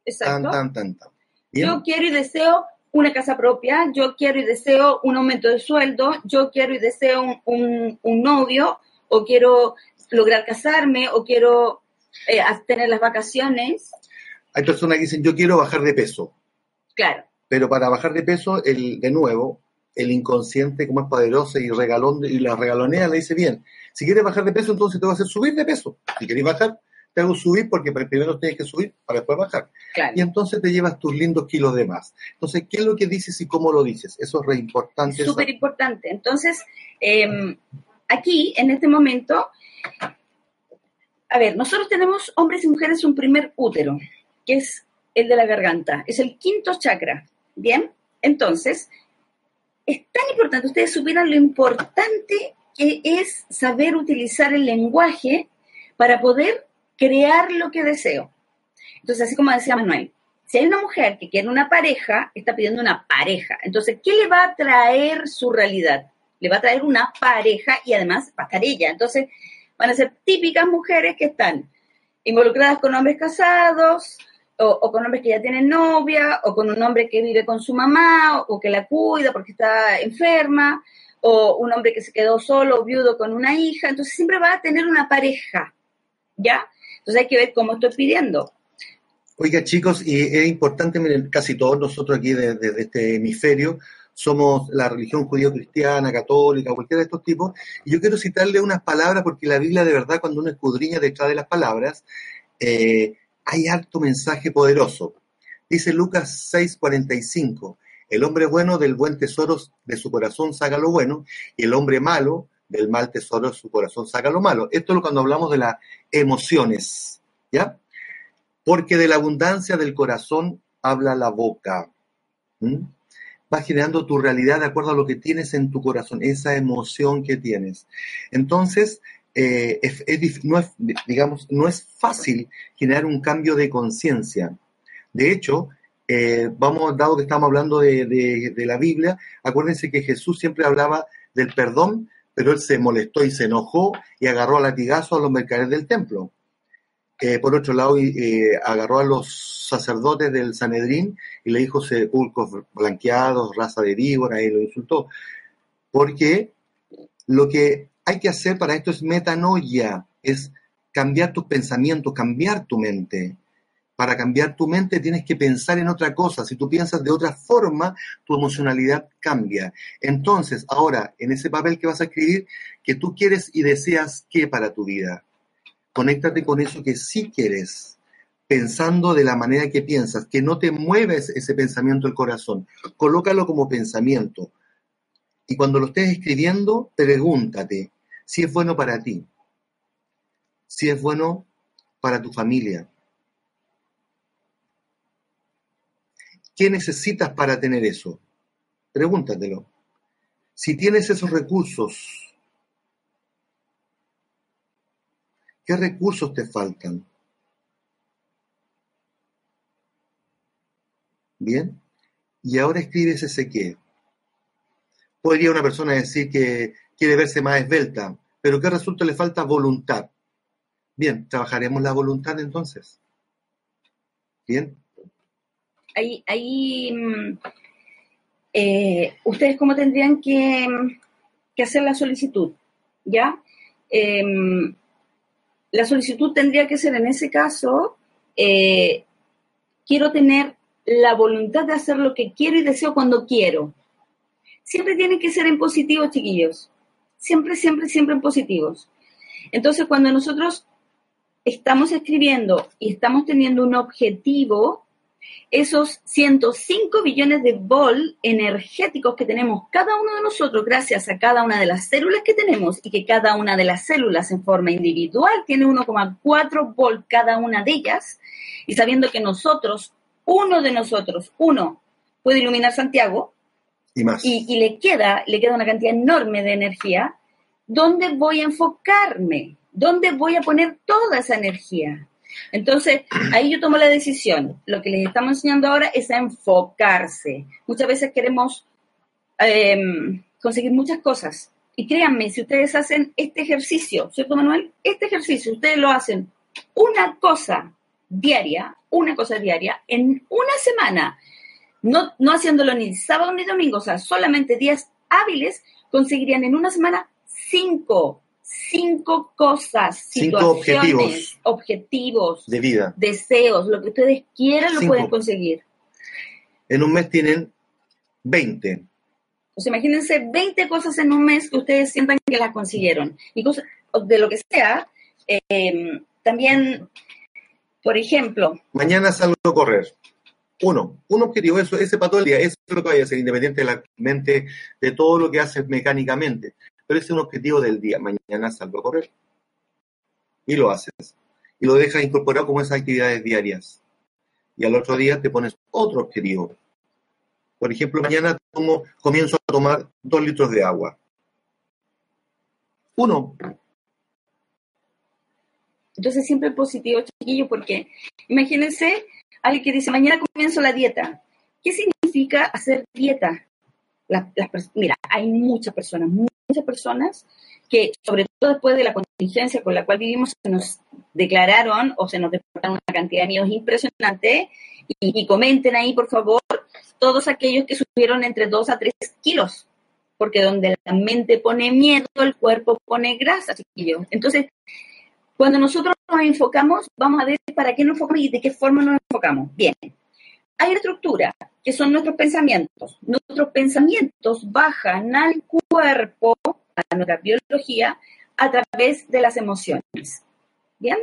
Exacto. 0.05 0.49
Tan, 0.49 0.73
tan, 0.73 0.95
tan, 0.95 1.11
Yo 1.51 1.81
quiero 1.83 2.05
y 2.05 2.11
deseo 2.11 2.65
una 2.91 3.11
casa 3.11 3.35
propia, 3.35 3.91
yo 3.93 4.15
quiero 4.15 4.39
y 4.39 4.45
deseo 4.45 5.01
un 5.03 5.17
aumento 5.17 5.49
de 5.49 5.59
sueldo, 5.59 6.13
yo 6.23 6.49
quiero 6.49 6.73
y 6.73 6.79
deseo 6.79 7.41
un, 7.43 7.99
un 8.01 8.21
novio, 8.21 8.79
o 9.09 9.25
quiero 9.25 9.75
lograr 10.11 10.45
casarme, 10.45 11.09
o 11.09 11.23
quiero 11.23 11.81
eh, 12.27 12.41
tener 12.67 12.89
las 12.89 12.99
vacaciones. 12.99 13.91
Hay 14.53 14.63
personas 14.63 14.97
que 14.97 15.01
dicen, 15.01 15.23
yo 15.23 15.35
quiero 15.35 15.57
bajar 15.57 15.81
de 15.81 15.93
peso. 15.93 16.33
Claro. 16.95 17.23
Pero 17.47 17.69
para 17.69 17.89
bajar 17.89 18.13
de 18.13 18.23
peso, 18.23 18.63
el, 18.63 18.99
de 18.99 19.11
nuevo, 19.11 19.61
el 19.95 20.11
inconsciente, 20.11 20.87
como 20.87 21.01
es 21.01 21.07
poderoso 21.07 21.59
y 21.59 21.69
regalón 21.69 22.23
y 22.25 22.39
la 22.39 22.55
regalonea, 22.55 23.07
le 23.07 23.17
dice 23.17 23.33
bien, 23.33 23.63
si 23.93 24.05
quieres 24.05 24.23
bajar 24.23 24.43
de 24.43 24.51
peso, 24.51 24.71
entonces 24.71 24.99
te 24.99 25.05
voy 25.05 25.13
a 25.13 25.15
hacer 25.15 25.27
subir 25.27 25.55
de 25.55 25.65
peso. 25.65 25.97
Si 26.19 26.25
quieres 26.25 26.43
bajar, 26.43 26.79
te 27.13 27.21
hago 27.21 27.33
subir 27.33 27.69
porque 27.69 27.93
primero 27.93 28.37
tienes 28.37 28.57
que 28.57 28.65
subir 28.65 28.93
para 29.05 29.19
después 29.19 29.37
bajar. 29.37 29.69
Y 30.15 30.21
entonces 30.21 30.61
te 30.61 30.71
llevas 30.71 30.99
tus 30.99 31.15
lindos 31.15 31.47
kilos 31.47 31.73
de 31.73 31.85
más. 31.85 32.13
Entonces, 32.33 32.63
¿qué 32.69 32.77
es 32.77 32.85
lo 32.85 32.95
que 32.95 33.07
dices 33.07 33.39
y 33.39 33.47
cómo 33.47 33.71
lo 33.71 33.83
dices? 33.83 34.17
Eso 34.19 34.41
es 34.41 34.47
re 34.47 34.55
importante. 34.57 35.23
Súper 35.23 35.49
importante. 35.49 36.09
Entonces, 36.11 36.61
eh, 36.99 37.57
aquí, 38.07 38.53
en 38.57 38.71
este 38.71 38.87
momento, 38.87 39.49
a 41.29 41.39
ver, 41.39 41.55
nosotros 41.55 41.89
tenemos 41.89 42.31
hombres 42.35 42.63
y 42.63 42.67
mujeres 42.67 43.03
un 43.03 43.15
primer 43.15 43.53
útero, 43.55 43.97
que 44.45 44.55
es 44.55 44.85
el 45.13 45.27
de 45.27 45.35
la 45.35 45.45
garganta, 45.45 46.03
es 46.07 46.19
el 46.19 46.37
quinto 46.37 46.77
chakra, 46.77 47.25
¿bien? 47.55 47.91
Entonces, 48.21 48.89
es 49.85 50.01
tan 50.11 50.29
importante, 50.31 50.67
ustedes 50.67 50.93
supieran 50.93 51.29
lo 51.29 51.35
importante 51.35 52.55
que 52.77 53.01
es 53.03 53.45
saber 53.49 53.95
utilizar 53.95 54.53
el 54.53 54.65
lenguaje 54.65 55.47
para 55.95 56.19
poder 56.19 56.67
crear 56.97 57.51
lo 57.51 57.71
que 57.71 57.83
deseo. 57.83 58.31
Entonces, 59.01 59.27
así 59.27 59.35
como 59.35 59.51
decía 59.51 59.75
Manuel, 59.75 60.11
si 60.45 60.57
hay 60.57 60.67
una 60.67 60.81
mujer 60.81 61.17
que 61.19 61.29
quiere 61.29 61.47
una 61.47 61.69
pareja, 61.69 62.31
está 62.35 62.55
pidiendo 62.55 62.81
una 62.81 63.05
pareja. 63.07 63.57
Entonces, 63.63 63.99
¿qué 64.03 64.13
le 64.13 64.27
va 64.27 64.43
a 64.43 64.55
traer 64.55 65.27
su 65.27 65.51
realidad? 65.51 66.11
Le 66.39 66.49
va 66.49 66.57
a 66.57 66.61
traer 66.61 66.83
una 66.83 67.13
pareja 67.19 67.79
y 67.85 67.93
además 67.93 68.31
va 68.37 68.43
a 68.43 68.45
estar 68.45 68.63
ella. 68.63 68.89
Entonces, 68.89 69.27
van 69.77 69.89
a 69.89 69.93
ser 69.93 70.13
típicas 70.23 70.65
mujeres 70.67 71.15
que 71.17 71.25
están 71.25 71.69
involucradas 72.23 72.79
con 72.79 72.93
hombres 72.93 73.17
casados, 73.17 74.17
o, 74.57 74.91
con 74.91 75.05
hombres 75.05 75.21
que 75.21 75.29
ya 75.29 75.41
tienen 75.41 75.67
novia, 75.67 76.39
o 76.43 76.55
con 76.55 76.69
un 76.69 76.81
hombre 76.81 77.09
que 77.09 77.21
vive 77.21 77.45
con 77.45 77.61
su 77.61 77.73
mamá, 77.73 78.41
o, 78.47 78.59
que 78.59 78.69
la 78.69 78.87
cuida 78.87 79.31
porque 79.31 79.51
está 79.51 79.99
enferma, 79.99 80.81
o 81.21 81.57
un 81.57 81.73
hombre 81.73 81.93
que 81.93 82.01
se 82.01 82.11
quedó 82.11 82.39
solo, 82.39 82.83
viudo 82.83 83.17
con 83.17 83.33
una 83.33 83.53
hija. 83.55 83.89
Entonces, 83.89 84.13
siempre 84.13 84.39
va 84.39 84.53
a 84.53 84.61
tener 84.61 84.85
una 84.85 85.09
pareja, 85.09 85.73
¿ya? 86.37 86.65
Entonces, 86.99 87.21
hay 87.21 87.27
que 87.27 87.37
ver 87.37 87.53
cómo 87.53 87.73
estoy 87.73 87.91
pidiendo. 87.95 88.51
Oiga, 89.37 89.63
chicos, 89.63 90.05
y 90.05 90.21
es 90.21 90.47
importante, 90.47 90.99
miren, 90.99 91.29
casi 91.29 91.55
todos 91.55 91.77
nosotros 91.77 92.17
aquí 92.17 92.31
de, 92.33 92.55
de 92.55 92.81
este 92.81 93.15
hemisferio, 93.15 93.79
somos 94.15 94.69
la 94.71 94.87
religión 94.87 95.25
judío-cristiana, 95.25 96.11
católica, 96.11 96.73
cualquiera 96.73 96.99
de 96.99 97.03
estos 97.03 97.23
tipos. 97.23 97.51
Y 97.83 97.91
yo 97.91 97.99
quiero 97.99 98.17
citarle 98.17 98.61
unas 98.61 98.81
palabras 98.81 99.23
porque 99.23 99.45
la 99.45 99.59
Biblia 99.59 99.83
de 99.83 99.91
verdad 99.91 100.21
cuando 100.21 100.39
uno 100.39 100.49
escudriña 100.49 100.99
detrás 100.99 101.29
de 101.29 101.35
las 101.35 101.47
palabras, 101.47 102.05
eh, 102.59 103.17
hay 103.43 103.67
alto 103.67 103.99
mensaje 103.99 104.51
poderoso. 104.51 105.15
Dice 105.69 105.91
Lucas 105.91 106.49
6:45, 106.51 107.77
el 108.09 108.23
hombre 108.23 108.45
bueno 108.45 108.77
del 108.77 108.95
buen 108.95 109.17
tesoro 109.17 109.59
de 109.83 109.97
su 109.97 110.09
corazón 110.09 110.53
saca 110.53 110.77
lo 110.77 110.91
bueno 110.91 111.25
y 111.57 111.65
el 111.65 111.73
hombre 111.73 111.99
malo 111.99 112.47
del 112.69 112.89
mal 112.89 113.11
tesoro 113.11 113.49
de 113.49 113.53
su 113.55 113.69
corazón 113.69 114.07
saca 114.07 114.29
lo 114.29 114.39
malo. 114.39 114.69
Esto 114.71 114.93
es 114.93 115.01
cuando 115.01 115.19
hablamos 115.19 115.51
de 115.51 115.57
las 115.57 115.75
emociones, 116.09 117.21
¿ya? 117.51 117.77
Porque 118.63 118.95
de 118.95 119.09
la 119.09 119.15
abundancia 119.15 119.75
del 119.75 119.93
corazón 119.93 120.61
habla 120.81 121.15
la 121.15 121.29
boca 121.29 121.91
vas 123.49 123.65
generando 123.65 124.05
tu 124.05 124.17
realidad 124.17 124.59
de 124.59 124.65
acuerdo 124.65 124.91
a 124.91 124.95
lo 124.95 125.05
que 125.05 125.15
tienes 125.15 125.53
en 125.53 125.71
tu 125.71 125.81
corazón, 125.81 126.19
esa 126.21 126.55
emoción 126.55 127.23
que 127.23 127.37
tienes. 127.37 127.87
Entonces, 128.31 129.01
eh, 129.33 129.81
no, 130.43 130.59
es, 130.59 130.71
digamos, 131.07 131.47
no 131.51 131.67
es 131.67 131.87
fácil 131.97 132.47
generar 132.75 133.05
un 133.05 133.21
cambio 133.21 133.55
de 133.55 133.69
conciencia. 133.69 134.57
De 135.11 135.31
hecho, 135.31 135.69
eh, 136.07 136.49
vamos, 136.57 136.95
dado 136.97 137.17
que 137.17 137.23
estamos 137.23 137.47
hablando 137.47 137.79
de, 137.79 138.53
la 138.57 138.77
Biblia, 138.77 139.17
acuérdense 139.43 139.91
que 139.91 140.03
Jesús 140.03 140.39
siempre 140.39 140.65
hablaba 140.65 141.05
del 141.33 141.53
perdón, 141.53 142.09
pero 142.33 142.51
él 142.51 142.59
se 142.59 142.77
molestó 142.77 143.23
y 143.23 143.31
se 143.31 143.45
enojó 143.45 143.93
y 144.19 144.27
agarró 144.27 144.57
a 144.57 144.61
latigazo 144.61 145.15
a 145.15 145.19
los 145.19 145.31
mercaderes 145.31 145.69
del 145.69 145.87
templo. 145.87 146.31
Eh, 147.19 147.39
por 147.39 147.55
otro 147.55 147.73
lado, 147.73 147.95
agarró 148.65 148.99
a 148.99 149.05
los 149.05 149.67
sacerdotes 149.69 150.31
del 150.31 150.53
Sanedrín 150.53 151.17
y 151.43 151.51
le 151.51 151.59
dijo 151.59 151.81
sepulcros 151.81 152.51
blanqueados, 152.73 153.55
raza 153.55 153.81
de 153.81 153.95
víbora, 153.95 154.41
y 154.41 154.49
lo 154.49 154.61
insultó. 154.61 155.07
Porque 155.91 156.53
lo 157.27 157.47
que 157.47 157.89
hay 158.05 158.19
que 158.19 158.29
hacer 158.29 158.57
para 158.57 158.75
esto 158.75 158.91
es 158.91 159.01
metanoia, 159.01 160.05
es 160.21 160.51
cambiar 160.91 161.33
tus 161.33 161.45
pensamientos, 161.45 162.13
cambiar 162.13 162.65
tu 162.65 162.77
mente. 162.77 163.37
Para 163.95 164.17
cambiar 164.17 164.57
tu 164.57 164.67
mente 164.67 164.99
tienes 164.99 165.23
que 165.23 165.37
pensar 165.37 165.79
en 165.79 165.87
otra 165.87 166.13
cosa. 166.13 166.43
Si 166.43 166.57
tú 166.57 166.69
piensas 166.69 167.01
de 167.01 167.11
otra 167.11 167.31
forma, 167.31 167.95
tu 168.25 168.35
emocionalidad 168.35 169.07
cambia. 169.21 169.73
Entonces, 170.01 170.65
ahora, 170.67 171.15
en 171.17 171.31
ese 171.31 171.49
papel 171.49 171.79
que 171.79 171.87
vas 171.87 172.01
a 172.01 172.05
escribir, 172.05 172.45
que 172.83 172.95
tú 172.95 173.15
quieres 173.15 173.49
y 173.53 173.63
deseas 173.63 174.27
qué 174.29 174.47
para 174.49 174.73
tu 174.73 174.83
vida 174.83 175.24
conéctate 175.95 176.43
con 176.43 176.59
eso 176.59 176.83
que 176.83 176.97
sí 176.97 177.31
quieres, 177.33 177.97
pensando 178.47 179.13
de 179.13 179.23
la 179.23 179.37
manera 179.37 179.69
que 179.69 179.81
piensas, 179.81 180.25
que 180.25 180.41
no 180.41 180.59
te 180.59 180.69
mueves 180.69 181.29
ese 181.29 181.53
pensamiento 181.53 182.05
del 182.05 182.13
corazón. 182.13 182.67
Colócalo 182.97 183.45
como 183.45 183.69
pensamiento. 183.69 184.51
Y 185.47 185.55
cuando 185.55 185.79
lo 185.79 185.85
estés 185.85 186.09
escribiendo, 186.09 186.91
pregúntate 186.97 187.93
si 188.25 188.43
es 188.43 188.51
bueno 188.51 188.75
para 188.75 189.01
ti, 189.01 189.25
si 190.67 190.89
es 190.89 191.01
bueno 191.01 191.45
para 192.01 192.21
tu 192.21 192.33
familia. 192.33 192.89
¿Qué 196.57 196.69
necesitas 196.69 197.29
para 197.29 197.57
tener 197.57 197.85
eso? 197.85 198.19
Pregúntatelo. 198.91 199.65
Si 200.53 200.75
tienes 200.75 201.09
esos 201.09 201.29
recursos, 201.29 202.24
¿Qué 205.65 205.75
recursos 205.75 206.33
te 206.33 206.45
faltan? 206.45 207.05
Bien, 211.39 211.81
y 212.43 212.59
ahora 212.59 212.79
escribes 212.79 213.23
ese 213.23 213.49
qué. 213.49 213.77
Podría 215.21 215.51
una 215.51 215.63
persona 215.63 215.93
decir 215.93 216.29
que 216.29 216.73
quiere 216.97 217.15
verse 217.15 217.41
más 217.41 217.59
esbelta, 217.59 218.15
pero 218.41 218.61
¿qué 218.61 218.69
resulta? 218.69 219.03
Le 219.05 219.15
falta 219.15 219.43
voluntad. 219.43 220.09
Bien, 220.95 221.27
trabajaremos 221.27 221.81
la 221.81 221.91
voluntad 221.91 222.39
entonces. 222.39 223.01
Bien. 224.47 224.77
Ahí, 225.95 226.23
ahí 226.27 226.91
mm, 226.93 227.37
eh, 228.53 229.17
ustedes 229.23 229.57
cómo 229.57 229.75
tendrían 229.75 230.21
que, 230.21 230.67
que, 231.55 231.63
hacer 231.63 231.83
la 231.83 231.95
solicitud, 231.95 232.53
¿ya? 233.03 233.41
Em, 233.89 234.75
la 235.75 235.85
solicitud 235.85 236.31
tendría 236.31 236.67
que 236.67 236.77
ser 236.77 236.95
en 236.95 237.05
ese 237.07 237.29
caso, 237.29 237.97
eh, 238.37 239.03
quiero 239.85 240.11
tener 240.11 240.55
la 240.85 241.15
voluntad 241.15 241.65
de 241.65 241.73
hacer 241.73 241.97
lo 241.97 242.13
que 242.13 242.31
quiero 242.31 242.57
y 242.57 242.63
deseo 242.63 242.93
cuando 242.93 243.25
quiero. 243.25 243.73
Siempre 244.63 244.95
tiene 244.95 245.19
que 245.19 245.31
ser 245.31 245.47
en 245.47 245.57
positivos, 245.57 246.11
chiquillos. 246.11 246.69
Siempre, 247.17 247.55
siempre, 247.57 247.89
siempre 247.89 248.15
en 248.15 248.21
positivos. 248.21 248.87
Entonces, 249.51 249.85
cuando 249.85 250.11
nosotros 250.13 250.65
estamos 251.43 251.91
escribiendo 251.91 252.69
y 252.79 252.93
estamos 252.93 253.25
teniendo 253.25 253.63
un 253.63 253.75
objetivo, 253.75 254.84
esos 255.51 256.01
105 256.03 257.03
billones 257.03 257.43
de 257.43 257.53
volt 257.53 258.17
energéticos 258.23 259.15
que 259.15 259.25
tenemos 259.25 259.63
cada 259.71 259.99
uno 259.99 260.15
de 260.15 260.21
nosotros 260.21 260.65
gracias 260.65 261.07
a 261.07 261.17
cada 261.17 261.43
una 261.43 261.59
de 261.59 261.65
las 261.65 261.87
células 261.87 262.21
que 262.25 262.33
tenemos 262.33 262.79
y 262.83 262.89
que 262.89 263.05
cada 263.05 263.35
una 263.35 263.55
de 263.55 263.63
las 263.63 263.85
células 263.85 264.31
en 264.31 264.43
forma 264.43 264.71
individual 264.71 265.43
tiene 265.45 265.65
1,4 265.65 266.75
volt 266.75 267.05
cada 267.07 267.37
una 267.37 267.63
de 267.63 267.71
ellas 267.71 268.19
y 268.67 268.73
sabiendo 268.75 269.11
que 269.11 269.19
nosotros, 269.19 269.93
uno 270.25 270.61
de 270.61 270.71
nosotros, 270.71 271.31
uno, 271.37 271.81
puede 272.23 272.39
iluminar 272.39 272.71
Santiago 272.71 273.33
y, 273.93 274.03
más. 274.03 274.25
y, 274.25 274.45
y 274.47 274.59
le, 274.59 274.79
queda, 274.79 275.23
le 275.27 275.39
queda 275.39 275.55
una 275.55 275.65
cantidad 275.65 275.93
enorme 275.93 276.43
de 276.43 276.53
energía, 276.53 277.15
¿dónde 277.67 278.09
voy 278.09 278.41
a 278.41 278.45
enfocarme? 278.45 279.57
¿Dónde 279.71 280.11
voy 280.11 280.35
a 280.35 280.41
poner 280.41 280.79
toda 280.85 281.19
esa 281.19 281.35
energía? 281.35 282.07
Entonces, 282.51 283.01
ahí 283.33 283.51
yo 283.51 283.59
tomo 283.59 283.77
la 283.77 283.87
decisión. 283.87 284.61
Lo 284.65 284.81
que 284.81 284.89
les 284.89 285.07
estamos 285.07 285.31
enseñando 285.31 285.67
ahora 285.67 285.87
es 285.87 286.09
a 286.11 286.17
enfocarse. 286.17 287.45
Muchas 287.67 287.87
veces 287.87 288.11
queremos 288.13 288.65
eh, 289.39 289.77
conseguir 290.41 290.71
muchas 290.71 290.99
cosas. 290.99 291.51
Y 291.75 291.87
créanme, 291.87 292.29
si 292.29 292.41
ustedes 292.41 292.73
hacen 292.75 293.13
este 293.17 293.41
ejercicio, 293.41 294.09
¿cierto, 294.13 294.35
Manuel? 294.35 294.71
Este 294.83 295.07
ejercicio, 295.07 295.53
ustedes 295.53 295.77
lo 295.77 295.89
hacen 295.89 296.31
una 296.73 297.17
cosa 297.19 297.73
diaria, 298.07 298.77
una 298.89 299.15
cosa 299.15 299.39
diaria, 299.39 299.81
en 299.87 300.25
una 300.29 300.53
semana, 300.61 301.19
no, 301.81 302.13
no 302.17 302.31
haciéndolo 302.31 302.73
ni 302.73 302.95
sábado 302.95 303.33
ni 303.33 303.43
domingo, 303.43 303.77
o 303.77 303.81
sea, 303.81 303.97
solamente 303.97 304.57
días 304.57 304.89
hábiles, 305.09 305.63
conseguirían 305.91 306.43
en 306.45 306.55
una 306.55 306.71
semana 306.71 307.09
cinco 307.25 308.21
cinco 308.45 309.33
cosas, 309.35 310.05
cinco 310.09 310.51
objetivos, 310.51 311.39
objetivos 311.43 312.45
de 312.45 312.59
vida, 312.59 312.93
deseos, 312.95 313.67
lo 313.67 313.81
que 313.81 313.89
ustedes 313.89 314.23
quieran 314.35 314.75
lo 314.75 314.81
pueden 314.81 315.09
conseguir. 315.09 315.61
En 316.69 316.83
un 316.83 316.93
mes 316.93 317.09
tienen 317.09 317.51
20. 318.23 318.83
Pues 319.53 319.67
imagínense 319.67 320.27
20 320.31 320.67
cosas 320.67 320.97
en 320.99 321.11
un 321.11 321.23
mes 321.23 321.49
que 321.49 321.57
ustedes 321.57 321.91
sientan 321.91 322.17
que 322.25 322.37
las 322.37 322.51
consiguieron. 322.51 323.17
Y 323.33 323.43
cosas, 323.43 323.63
de 324.05 324.17
lo 324.17 324.29
que 324.29 324.39
sea, 324.49 324.87
eh, 325.27 326.01
también, 326.23 326.89
por 327.81 327.97
ejemplo. 327.97 328.59
Mañana 328.73 329.11
salgo 329.11 329.35
a 329.43 329.53
correr. 329.53 329.95
Uno, 330.61 330.97
un 331.07 331.21
objetivo, 331.21 331.59
eso, 331.59 331.77
ese 331.77 331.97
para 331.97 332.11
todo 332.11 332.19
el 332.19 332.25
día, 332.25 332.39
eso 332.39 332.55
es 332.67 332.75
lo 332.75 332.81
que 332.81 332.89
vaya 332.89 333.03
a 333.03 333.07
ser, 333.07 333.19
independiente 333.19 333.61
de 333.61 333.65
la 333.65 333.83
mente, 333.97 334.47
de 334.79 334.91
todo 334.91 335.19
lo 335.19 335.31
que 335.31 335.39
haces 335.39 335.67
mecánicamente 335.67 336.55
pero 336.87 336.99
ese 336.99 337.07
es 337.07 337.11
un 337.11 337.19
objetivo 337.19 337.59
del 337.61 337.79
día. 337.79 337.99
Mañana 337.99 338.51
salgo 338.51 338.79
a 338.79 338.83
correr. 338.83 339.09
Y 340.45 340.55
lo 340.55 340.69
haces. 340.69 341.15
Y 341.59 341.65
lo 341.65 341.75
dejas 341.75 342.03
incorporado 342.03 342.47
como 342.47 342.61
esas 342.61 342.79
actividades 342.79 343.23
diarias. 343.23 343.81
Y 344.57 344.65
al 344.65 344.75
otro 344.75 344.95
día 344.95 345.21
te 345.21 345.29
pones 345.29 345.57
otro 345.71 346.01
objetivo. 346.01 346.55
Por 347.57 347.71
ejemplo, 347.71 348.01
mañana 348.01 348.37
tomo, 348.51 348.83
comienzo 349.01 349.37
a 349.37 349.51
tomar 349.51 349.87
dos 350.03 350.21
litros 350.21 350.51
de 350.51 350.63
agua. 350.63 350.97
Uno. 352.95 353.35
Entonces 355.97 356.25
siempre 356.25 356.51
positivo, 356.51 357.01
chiquillo, 357.01 357.47
porque 357.47 357.87
imagínense 358.27 359.05
alguien 359.41 359.63
que 359.63 359.71
dice, 359.71 359.91
mañana 359.91 360.21
comienzo 360.33 360.61
la 360.61 360.73
dieta. 360.73 361.23
¿Qué 361.63 361.71
significa 361.71 362.45
hacer 362.45 362.85
dieta? 362.93 363.45
mira, 364.75 364.95
hay 365.09 365.27
muchas 365.27 365.73
personas, 365.73 366.09
personas 366.65 367.25
que, 367.69 367.91
sobre 368.03 368.25
todo 368.39 368.51
después 368.51 368.77
de 368.77 368.83
la 368.83 368.93
contingencia 368.93 369.63
con 369.63 369.73
la 369.73 369.85
cual 369.85 369.97
vivimos, 369.97 370.35
se 370.41 370.49
nos 370.49 370.79
declararon 371.13 371.93
o 371.97 372.07
se 372.07 372.19
nos 372.19 372.31
deportaron 372.31 372.77
una 372.87 372.93
cantidad 372.93 373.23
de 373.23 373.27
miedos 373.27 373.49
impresionante. 373.49 374.49
Y, 374.99 375.25
comenten 375.25 375.75
ahí, 375.75 375.93
por 375.93 376.07
favor, 376.07 376.41
todos 376.99 377.27
aquellos 377.27 377.65
que 377.65 377.75
subieron 377.75 378.23
entre 378.23 378.47
2 378.47 378.69
a 378.69 378.77
3 378.77 378.93
kilos, 379.21 379.67
porque 380.17 380.43
donde 380.43 380.75
la 380.85 380.93
mente 380.93 381.39
pone 381.39 381.71
miedo, 381.71 382.05
el 382.15 382.35
cuerpo 382.35 382.77
pone 382.85 383.17
grasa, 383.17 383.55
chiquillos. 383.55 384.05
Entonces, 384.11 384.45
cuando 385.37 385.57
nosotros 385.57 385.95
nos 386.09 386.21
enfocamos, 386.21 386.87
vamos 386.95 387.21
a 387.21 387.25
ver 387.25 387.37
para 387.55 387.75
qué 387.75 387.83
nos 387.83 387.95
enfocamos 387.95 388.23
y 388.23 388.29
de 388.29 388.41
qué 388.41 388.51
forma 388.51 388.83
nos 388.83 388.97
enfocamos. 389.09 389.49
Bien, 389.55 389.73
hay 390.57 390.73
estructura 390.73 391.33
que 391.63 391.73
son 391.73 391.91
nuestros 391.91 392.15
pensamientos. 392.15 392.99
Nuestros 393.01 393.49
pensamientos 393.49 394.51
bajan 394.51 395.15
al 395.15 395.41
cuerpo, 395.47 395.64
a 395.79 396.95
nuestra 396.95 397.17
biología, 397.17 397.97
a 398.37 398.51
través 398.51 399.09
de 399.09 399.21
las 399.21 399.37
emociones. 399.37 400.23
¿Bien? 400.79 400.97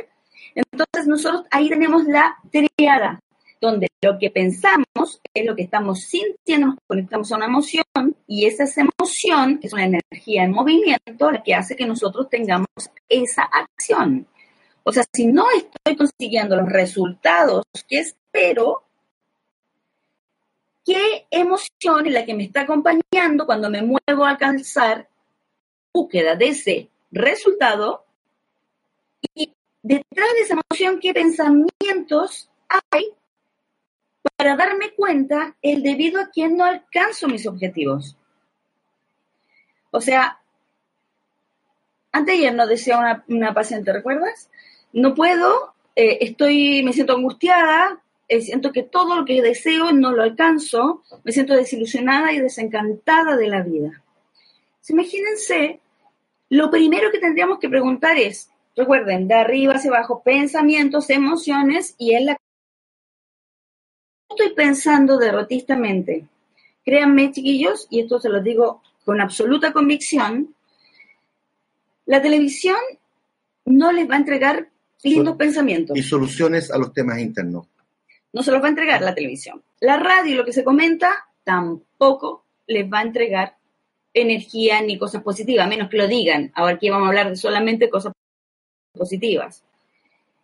Entonces 0.55 1.07
nosotros 1.07 1.43
ahí 1.51 1.69
tenemos 1.69 2.03
la 2.05 2.37
triada, 2.51 3.19
donde 3.59 3.87
lo 4.01 4.19
que 4.19 4.29
pensamos 4.29 5.21
es 5.33 5.45
lo 5.45 5.55
que 5.55 5.63
estamos 5.63 6.01
sintiendo, 6.01 6.67
nos 6.67 6.75
conectamos 6.85 7.31
a 7.31 7.37
una 7.37 7.45
emoción 7.45 7.83
y 8.27 8.45
esa 8.45 8.65
es 8.65 8.77
emoción, 8.77 9.59
es 9.63 9.73
una 9.73 9.85
energía 9.85 10.43
en 10.43 10.51
movimiento, 10.51 11.31
la 11.31 11.41
que 11.41 11.55
hace 11.55 11.75
que 11.75 11.85
nosotros 11.85 12.29
tengamos 12.29 12.67
esa 13.07 13.43
acción. 13.43 14.27
O 14.83 14.91
sea, 14.91 15.03
si 15.13 15.27
no 15.27 15.45
estoy 15.51 15.95
consiguiendo 15.95 16.57
los 16.57 16.69
resultados 16.69 17.63
que 17.87 17.99
espero, 17.99 18.82
qué 20.85 21.27
emoción 21.31 22.07
es 22.07 22.13
la 22.13 22.25
que 22.25 22.33
me 22.33 22.43
está 22.43 22.61
acompañando 22.61 23.45
cuando 23.45 23.69
me 23.69 23.81
muevo 23.81 24.25
a 24.25 24.31
alcanzar 24.31 25.07
búsqueda 25.93 26.35
de 26.35 26.47
ese 26.49 26.89
resultado 27.11 28.05
y 29.35 29.53
detrás 29.81 30.33
de 30.33 30.39
esa 30.41 30.55
emoción 30.59 30.99
qué 30.99 31.13
pensamientos 31.13 32.49
hay 32.89 33.11
para 34.37 34.55
darme 34.55 34.91
cuenta 34.91 35.55
el 35.61 35.83
debido 35.83 36.19
a 36.19 36.29
quien 36.29 36.57
no 36.57 36.65
alcanzo 36.65 37.27
mis 37.27 37.45
objetivos. 37.45 38.17
O 39.91 40.01
sea, 40.01 40.39
antes 42.11 42.35
ayer 42.35 42.53
nos 42.53 42.69
decía 42.69 43.23
una, 43.27 43.53
paciente, 43.53 43.93
¿recuerdas? 43.93 44.49
No 44.91 45.13
puedo, 45.13 45.73
eh, 45.95 46.19
estoy, 46.21 46.83
me 46.83 46.93
siento 46.93 47.13
angustiada, 47.13 48.02
eh, 48.33 48.41
siento 48.41 48.71
que 48.71 48.81
todo 48.81 49.15
lo 49.15 49.25
que 49.25 49.43
deseo 49.43 49.91
no 49.91 50.11
lo 50.11 50.23
alcanzo, 50.23 51.03
me 51.23 51.31
siento 51.31 51.53
desilusionada 51.53 52.33
y 52.33 52.39
desencantada 52.39 53.37
de 53.37 53.47
la 53.47 53.61
vida. 53.61 54.01
imagínense, 54.89 55.79
lo 56.49 56.71
primero 56.71 57.11
que 57.11 57.19
tendríamos 57.19 57.59
que 57.59 57.69
preguntar 57.69 58.17
es, 58.17 58.49
recuerden, 58.75 59.27
de 59.27 59.35
arriba 59.35 59.75
hacia 59.75 59.91
abajo, 59.91 60.23
pensamientos, 60.23 61.11
emociones 61.11 61.93
y 61.99 62.15
en 62.15 62.25
la... 62.25 62.37
Estoy 64.29 64.55
pensando 64.55 65.19
derrotistamente. 65.19 66.25
Créanme, 66.83 67.31
chiquillos, 67.31 67.85
y 67.91 67.99
esto 67.99 68.19
se 68.19 68.29
lo 68.29 68.41
digo 68.41 68.81
con 69.05 69.21
absoluta 69.21 69.73
convicción, 69.73 70.55
la 72.07 72.19
televisión 72.19 72.77
no 73.65 73.91
les 73.91 74.09
va 74.09 74.15
a 74.15 74.17
entregar 74.17 74.69
lindos 75.03 75.37
pensamientos. 75.37 75.95
Y 75.95 76.01
soluciones 76.01 76.71
a 76.71 76.79
los 76.79 76.93
temas 76.93 77.19
internos 77.19 77.67
no 78.33 78.43
se 78.43 78.51
los 78.51 78.61
va 78.61 78.65
a 78.65 78.69
entregar 78.69 79.01
la 79.01 79.15
televisión. 79.15 79.63
La 79.79 79.97
radio, 79.97 80.35
lo 80.35 80.45
que 80.45 80.53
se 80.53 80.63
comenta, 80.63 81.27
tampoco 81.43 82.43
les 82.67 82.91
va 82.91 82.99
a 82.99 83.03
entregar 83.03 83.57
energía 84.13 84.81
ni 84.81 84.97
cosas 84.97 85.23
positivas, 85.23 85.65
a 85.65 85.69
menos 85.69 85.89
que 85.89 85.97
lo 85.97 86.07
digan. 86.07 86.51
Ahora 86.55 86.73
aquí 86.73 86.89
vamos 86.89 87.05
a 87.05 87.09
hablar 87.09 87.29
de 87.29 87.35
solamente 87.35 87.89
cosas 87.89 88.13
positivas. 88.91 89.63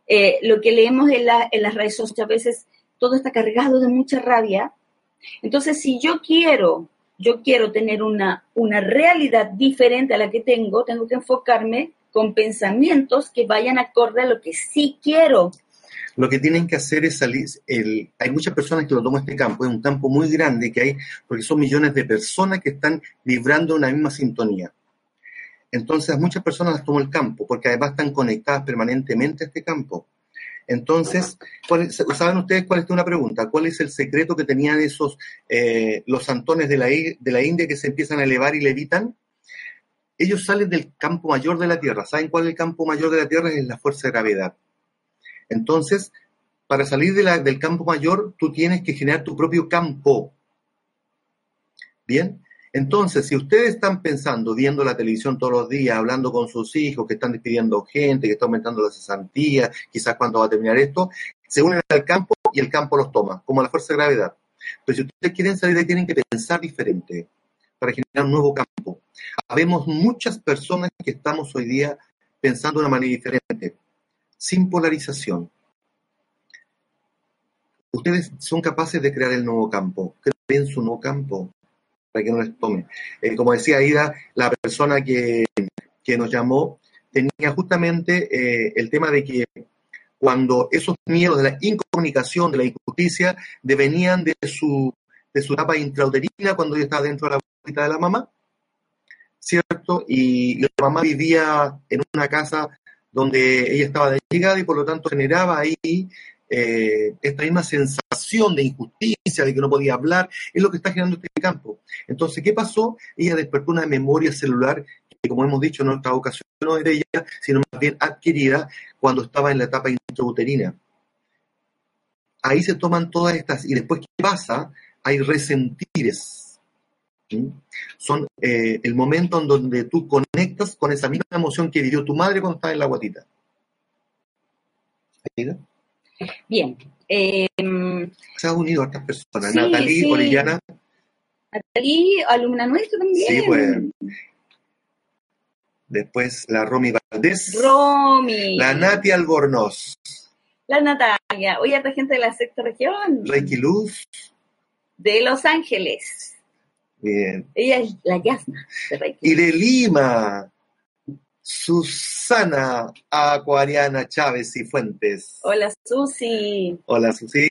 Eh, 0.08 0.40
lo 0.42 0.62
que 0.62 0.72
leemos 0.72 1.10
en, 1.10 1.26
las 1.26 1.76
redes 1.76 1.96
sociales 1.96 2.12
muchas 2.12 2.28
veces, 2.28 2.68
todo 2.98 3.16
está 3.16 3.32
cargado 3.32 3.80
de 3.80 3.88
mucha 3.88 4.20
rabia. 4.20 4.74
Entonces, 5.42 5.82
si 5.82 6.00
yo 6.00 6.22
quiero, 6.22 6.88
yo 7.18 7.42
quiero 7.42 7.72
tener 7.72 8.04
una, 8.04 8.46
una 8.54 8.82
realidad 8.82 9.52
diferente 9.52 10.14
a 10.14 10.18
la 10.18 10.32
que 10.32 10.42
tengo, 10.42 10.84
tengo 10.84 11.08
que 11.08 11.16
enfocarme 11.16 11.92
con 12.12 12.34
pensamientos 12.34 13.30
que 13.30 13.46
vayan 13.46 13.78
acorde 13.78 14.22
a 14.22 14.26
lo 14.26 14.42
que 14.42 14.54
sí 14.54 14.98
quiero 15.02 15.52
lo 16.20 16.28
que 16.28 16.40
tienen 16.40 16.68
que 16.68 16.76
hacer 16.76 17.06
es 17.06 17.18
salir, 17.18 17.48
hay 17.66 18.30
muchas 18.30 18.54
personas 18.54 18.86
que 18.86 18.94
lo 18.94 19.02
toman 19.02 19.22
este 19.22 19.38
campo, 19.38 19.64
es 19.64 19.72
un 19.72 19.82
campo 19.82 20.10
muy 20.10 20.30
grande 20.30 20.70
que 20.70 20.82
hay, 20.82 20.98
porque 21.26 21.42
son 21.42 21.62
millones 21.62 21.94
de 21.94 22.04
personas 22.04 22.60
que 22.60 22.72
están 22.72 23.02
vibrando 23.24 23.76
una 23.76 23.90
misma 23.90 24.12
sintonía. 24.12 24.70
Entonces, 25.72 26.20
muchas 26.20 26.44
personas 26.44 26.74
las 26.74 26.84
toman 26.84 27.04
el 27.04 27.10
campo, 27.10 27.48
porque 27.48 27.70
además 27.70 27.92
están 27.92 28.12
conectadas 28.12 28.64
permanentemente 28.64 29.46
a 29.46 29.48
este 29.48 29.64
campo. 29.64 30.08
Entonces, 30.68 31.38
¿saben 32.18 32.38
ustedes 32.38 32.66
cuál 32.66 32.82
es 32.82 32.90
una 32.90 33.06
pregunta? 33.06 33.50
¿Cuál 33.50 33.68
es 33.68 33.80
el 33.80 33.90
secreto 33.90 34.36
que 34.36 34.44
tenían 34.44 34.82
esos, 34.82 35.18
eh, 35.48 36.04
los 36.06 36.26
santones 36.26 36.68
de 36.68 36.78
la, 36.78 36.88
de 36.88 37.32
la 37.32 37.42
India 37.42 37.66
que 37.66 37.78
se 37.78 37.88
empiezan 37.88 38.20
a 38.20 38.26
elevar 38.26 38.56
y 38.56 38.60
levitan? 38.60 39.16
Ellos 40.18 40.44
salen 40.44 40.70
del 40.70 40.92
campo 40.98 41.30
mayor 41.30 41.58
de 41.58 41.68
la 41.68 41.80
Tierra. 41.80 42.06
¿Saben 42.06 42.28
cuál 42.28 42.44
es 42.44 42.50
el 42.50 42.56
campo 42.58 42.86
mayor 42.86 43.10
de 43.10 43.20
la 43.20 43.30
Tierra? 43.30 43.50
Es 43.50 43.66
la 43.66 43.78
fuerza 43.78 44.10
de 44.10 44.12
gravedad. 44.12 44.58
Entonces, 45.50 46.12
para 46.68 46.86
salir 46.86 47.14
del 47.16 47.60
campo 47.60 47.84
mayor, 47.84 48.36
tú 48.38 48.52
tienes 48.52 48.84
que 48.84 48.94
generar 48.94 49.24
tu 49.24 49.36
propio 49.36 49.68
campo. 49.68 50.34
Bien, 52.06 52.44
Entonces, 52.72 53.28
si 53.28 53.36
ustedes 53.36 53.76
están 53.76 54.02
pensando, 54.02 54.54
viendo 54.54 54.84
la 54.84 54.96
televisión 54.96 55.38
todos 55.40 55.54
los 55.54 55.70
días, 55.70 55.98
hablando 55.98 56.32
con 56.32 56.48
sus 56.48 56.76
hijos, 56.76 57.08
que 57.08 57.16
están 57.16 57.32
despidiendo 57.32 57.84
gente, 57.84 58.28
que 58.28 58.34
está 58.34 58.46
aumentando 58.46 58.82
la 58.84 58.92
cesantía, 58.92 59.72
quizás 59.92 60.16
cuándo 60.16 60.40
va 60.40 60.46
a 60.46 60.50
terminar 60.50 60.78
esto, 60.78 61.10
se 61.48 61.64
unen 61.64 61.82
al 61.90 62.06
campo 62.06 62.36
y 62.54 62.60
el 62.60 62.70
campo 62.70 62.96
los 62.98 63.12
toma, 63.12 63.42
como 63.44 63.64
la 63.64 63.70
fuerza 63.70 63.94
de 63.94 63.98
gravedad. 63.98 64.36
Pero 64.86 64.96
si 64.96 65.02
ustedes 65.04 65.34
quieren 65.34 65.58
salir 65.58 65.76
de 65.76 65.82
ahí, 65.82 65.88
tienen 65.88 66.06
que 66.06 66.22
pensar 66.30 66.62
diferente 66.62 67.28
para 67.80 67.92
generar 67.92 68.26
un 68.26 68.32
nuevo 68.32 68.54
campo. 68.54 69.02
Habemos 69.48 69.88
muchas 69.88 70.38
personas 70.38 70.92
que 71.04 71.12
estamos 71.12 71.56
hoy 71.56 71.66
día 71.66 71.98
pensando 72.40 72.80
de 72.80 72.86
una 72.86 72.92
manera 72.92 73.10
diferente, 73.10 73.49
sin 74.40 74.70
polarización. 74.70 75.52
Ustedes 77.92 78.32
son 78.40 78.62
capaces 78.62 79.02
de 79.02 79.14
crear 79.14 79.34
el 79.34 79.44
nuevo 79.44 79.70
campo. 79.70 80.16
Creen 80.48 80.66
su 80.66 80.82
nuevo 80.82 81.00
campo 81.00 81.54
para 82.12 82.24
que 82.24 82.32
no 82.32 82.42
les 82.42 82.58
tome. 82.58 82.88
Eh, 83.22 83.36
como 83.36 83.52
decía 83.52 83.78
Aida, 83.78 84.16
la 84.36 84.50
persona 84.50 85.04
que, 85.04 85.46
que 86.04 86.18
nos 86.18 86.32
llamó 86.32 86.80
tenía 87.12 87.52
justamente 87.54 88.30
eh, 88.32 88.74
el 88.76 88.90
tema 88.90 89.12
de 89.12 89.24
que 89.24 89.46
cuando 90.18 90.70
esos 90.72 90.96
miedos 91.06 91.38
de 91.38 91.44
la 91.44 91.58
incomunicación, 91.60 92.52
de 92.52 92.58
la 92.60 92.64
injusticia, 92.66 93.36
devenían 93.62 94.24
de 94.24 94.36
su, 94.48 94.94
de 95.34 95.42
su 95.42 95.54
etapa 95.54 95.78
intrauterina 95.78 96.56
cuando 96.56 96.76
ella 96.76 96.86
estaba 96.86 97.04
dentro 97.04 97.28
de 97.28 97.36
la 97.36 97.40
bolsita 97.40 97.84
de 97.84 97.90
la 97.90 97.98
mamá, 97.98 98.30
¿cierto? 99.40 100.06
Y 100.08 100.62
la 100.62 100.70
mamá 100.82 101.02
vivía 101.02 101.80
en 101.90 102.02
una 102.14 102.28
casa 102.28 102.79
donde 103.12 103.74
ella 103.74 103.86
estaba 103.86 104.12
de 104.12 104.20
y 104.32 104.64
por 104.64 104.78
lo 104.78 104.86
tanto 104.86 105.10
generaba 105.10 105.60
ahí 105.60 106.10
eh, 106.50 107.16
esta 107.22 107.44
misma 107.44 107.64
sensación 107.64 108.56
de 108.56 108.64
injusticia, 108.64 109.46
de 109.46 109.54
que 109.54 109.62
no 109.62 109.70
podía 109.70 109.94
hablar, 109.94 110.30
es 110.54 110.62
lo 110.62 110.72
que 110.72 110.78
está 110.78 110.92
generando 110.92 111.18
este 111.22 111.42
campo. 111.42 111.80
Entonces, 112.08 112.44
¿qué 112.44 112.54
pasó? 112.54 112.98
Ella 113.16 113.36
despertó 113.36 113.72
una 113.72 113.86
memoria 113.86 114.32
celular 114.32 114.84
que, 115.22 115.30
como 115.30 115.44
hemos 115.44 115.60
dicho 115.60 115.84
en 115.84 115.90
otra 115.90 116.14
ocasión, 116.14 116.46
no 116.62 116.78
era 116.78 116.92
ella, 116.92 117.26
sino 117.42 117.62
más 117.72 117.80
bien 117.80 117.98
adquirida 118.00 118.68
cuando 119.00 119.24
estaba 119.24 119.52
en 119.52 119.60
la 119.60 119.66
etapa 119.66 119.90
intrauterina. 119.90 120.76
Ahí 122.42 122.64
se 122.64 122.76
toman 122.76 123.12
todas 123.12 123.36
estas, 123.36 123.66
y 123.66 123.74
después, 123.74 124.02
¿qué 124.02 124.24
pasa? 124.24 124.72
Hay 125.04 125.20
resentires. 125.20 126.49
Son 127.98 128.28
eh, 128.42 128.80
el 128.84 128.96
momento 128.96 129.42
en 129.42 129.48
donde 129.48 129.84
tú 129.84 130.08
conectas 130.08 130.76
con 130.76 130.92
esa 130.92 131.10
misma 131.10 131.26
emoción 131.32 131.70
que 131.70 131.82
vivió 131.82 132.04
tu 132.04 132.16
madre 132.16 132.42
cuando 132.42 132.58
estaba 132.58 132.74
en 132.74 132.80
la 132.80 132.86
guatita. 132.86 133.26
¿Ahí 135.38 135.50
Bien. 136.48 136.78
Eh, 137.08 137.48
Se 138.38 138.48
han 138.48 138.56
unido 138.56 138.84
otras 138.84 139.04
personas. 139.04 139.54
Natalie, 139.56 140.02
sí. 140.02 140.12
Orellana. 140.12 140.60
Natalie, 141.52 142.24
alumna 142.28 142.68
nuestra 142.68 143.00
también. 143.00 143.28
Sí, 143.28 143.44
pues. 143.46 143.78
Después 145.88 146.46
la 146.50 146.66
Romy 146.66 146.94
Valdés. 147.12 147.60
Romy. 147.60 148.58
La 148.58 148.76
Nati 148.76 149.10
Albornoz. 149.10 149.98
La 150.68 150.82
Natalia. 150.82 151.60
Oye, 151.60 151.76
esta 151.76 151.92
gente 151.94 152.14
de 152.14 152.20
la 152.20 152.34
sexta 152.34 152.62
región. 152.62 153.26
Reiki 153.26 153.56
Luz. 153.56 154.08
De 154.98 155.22
Los 155.22 155.46
Ángeles. 155.46 156.36
Bien. 157.02 157.48
Ella 157.56 157.78
es 157.80 157.96
la 158.04 158.22
Reiki. 159.00 159.18
Y 159.22 159.36
de 159.36 159.54
Lima. 159.54 160.52
Susana 161.42 162.94
Acuariana 163.10 164.08
Chávez 164.08 164.56
y 164.56 164.66
Fuentes. 164.66 165.40
Hola, 165.42 165.74
Susi. 165.84 166.78
Hola, 166.86 167.12
Susi. 167.12 167.48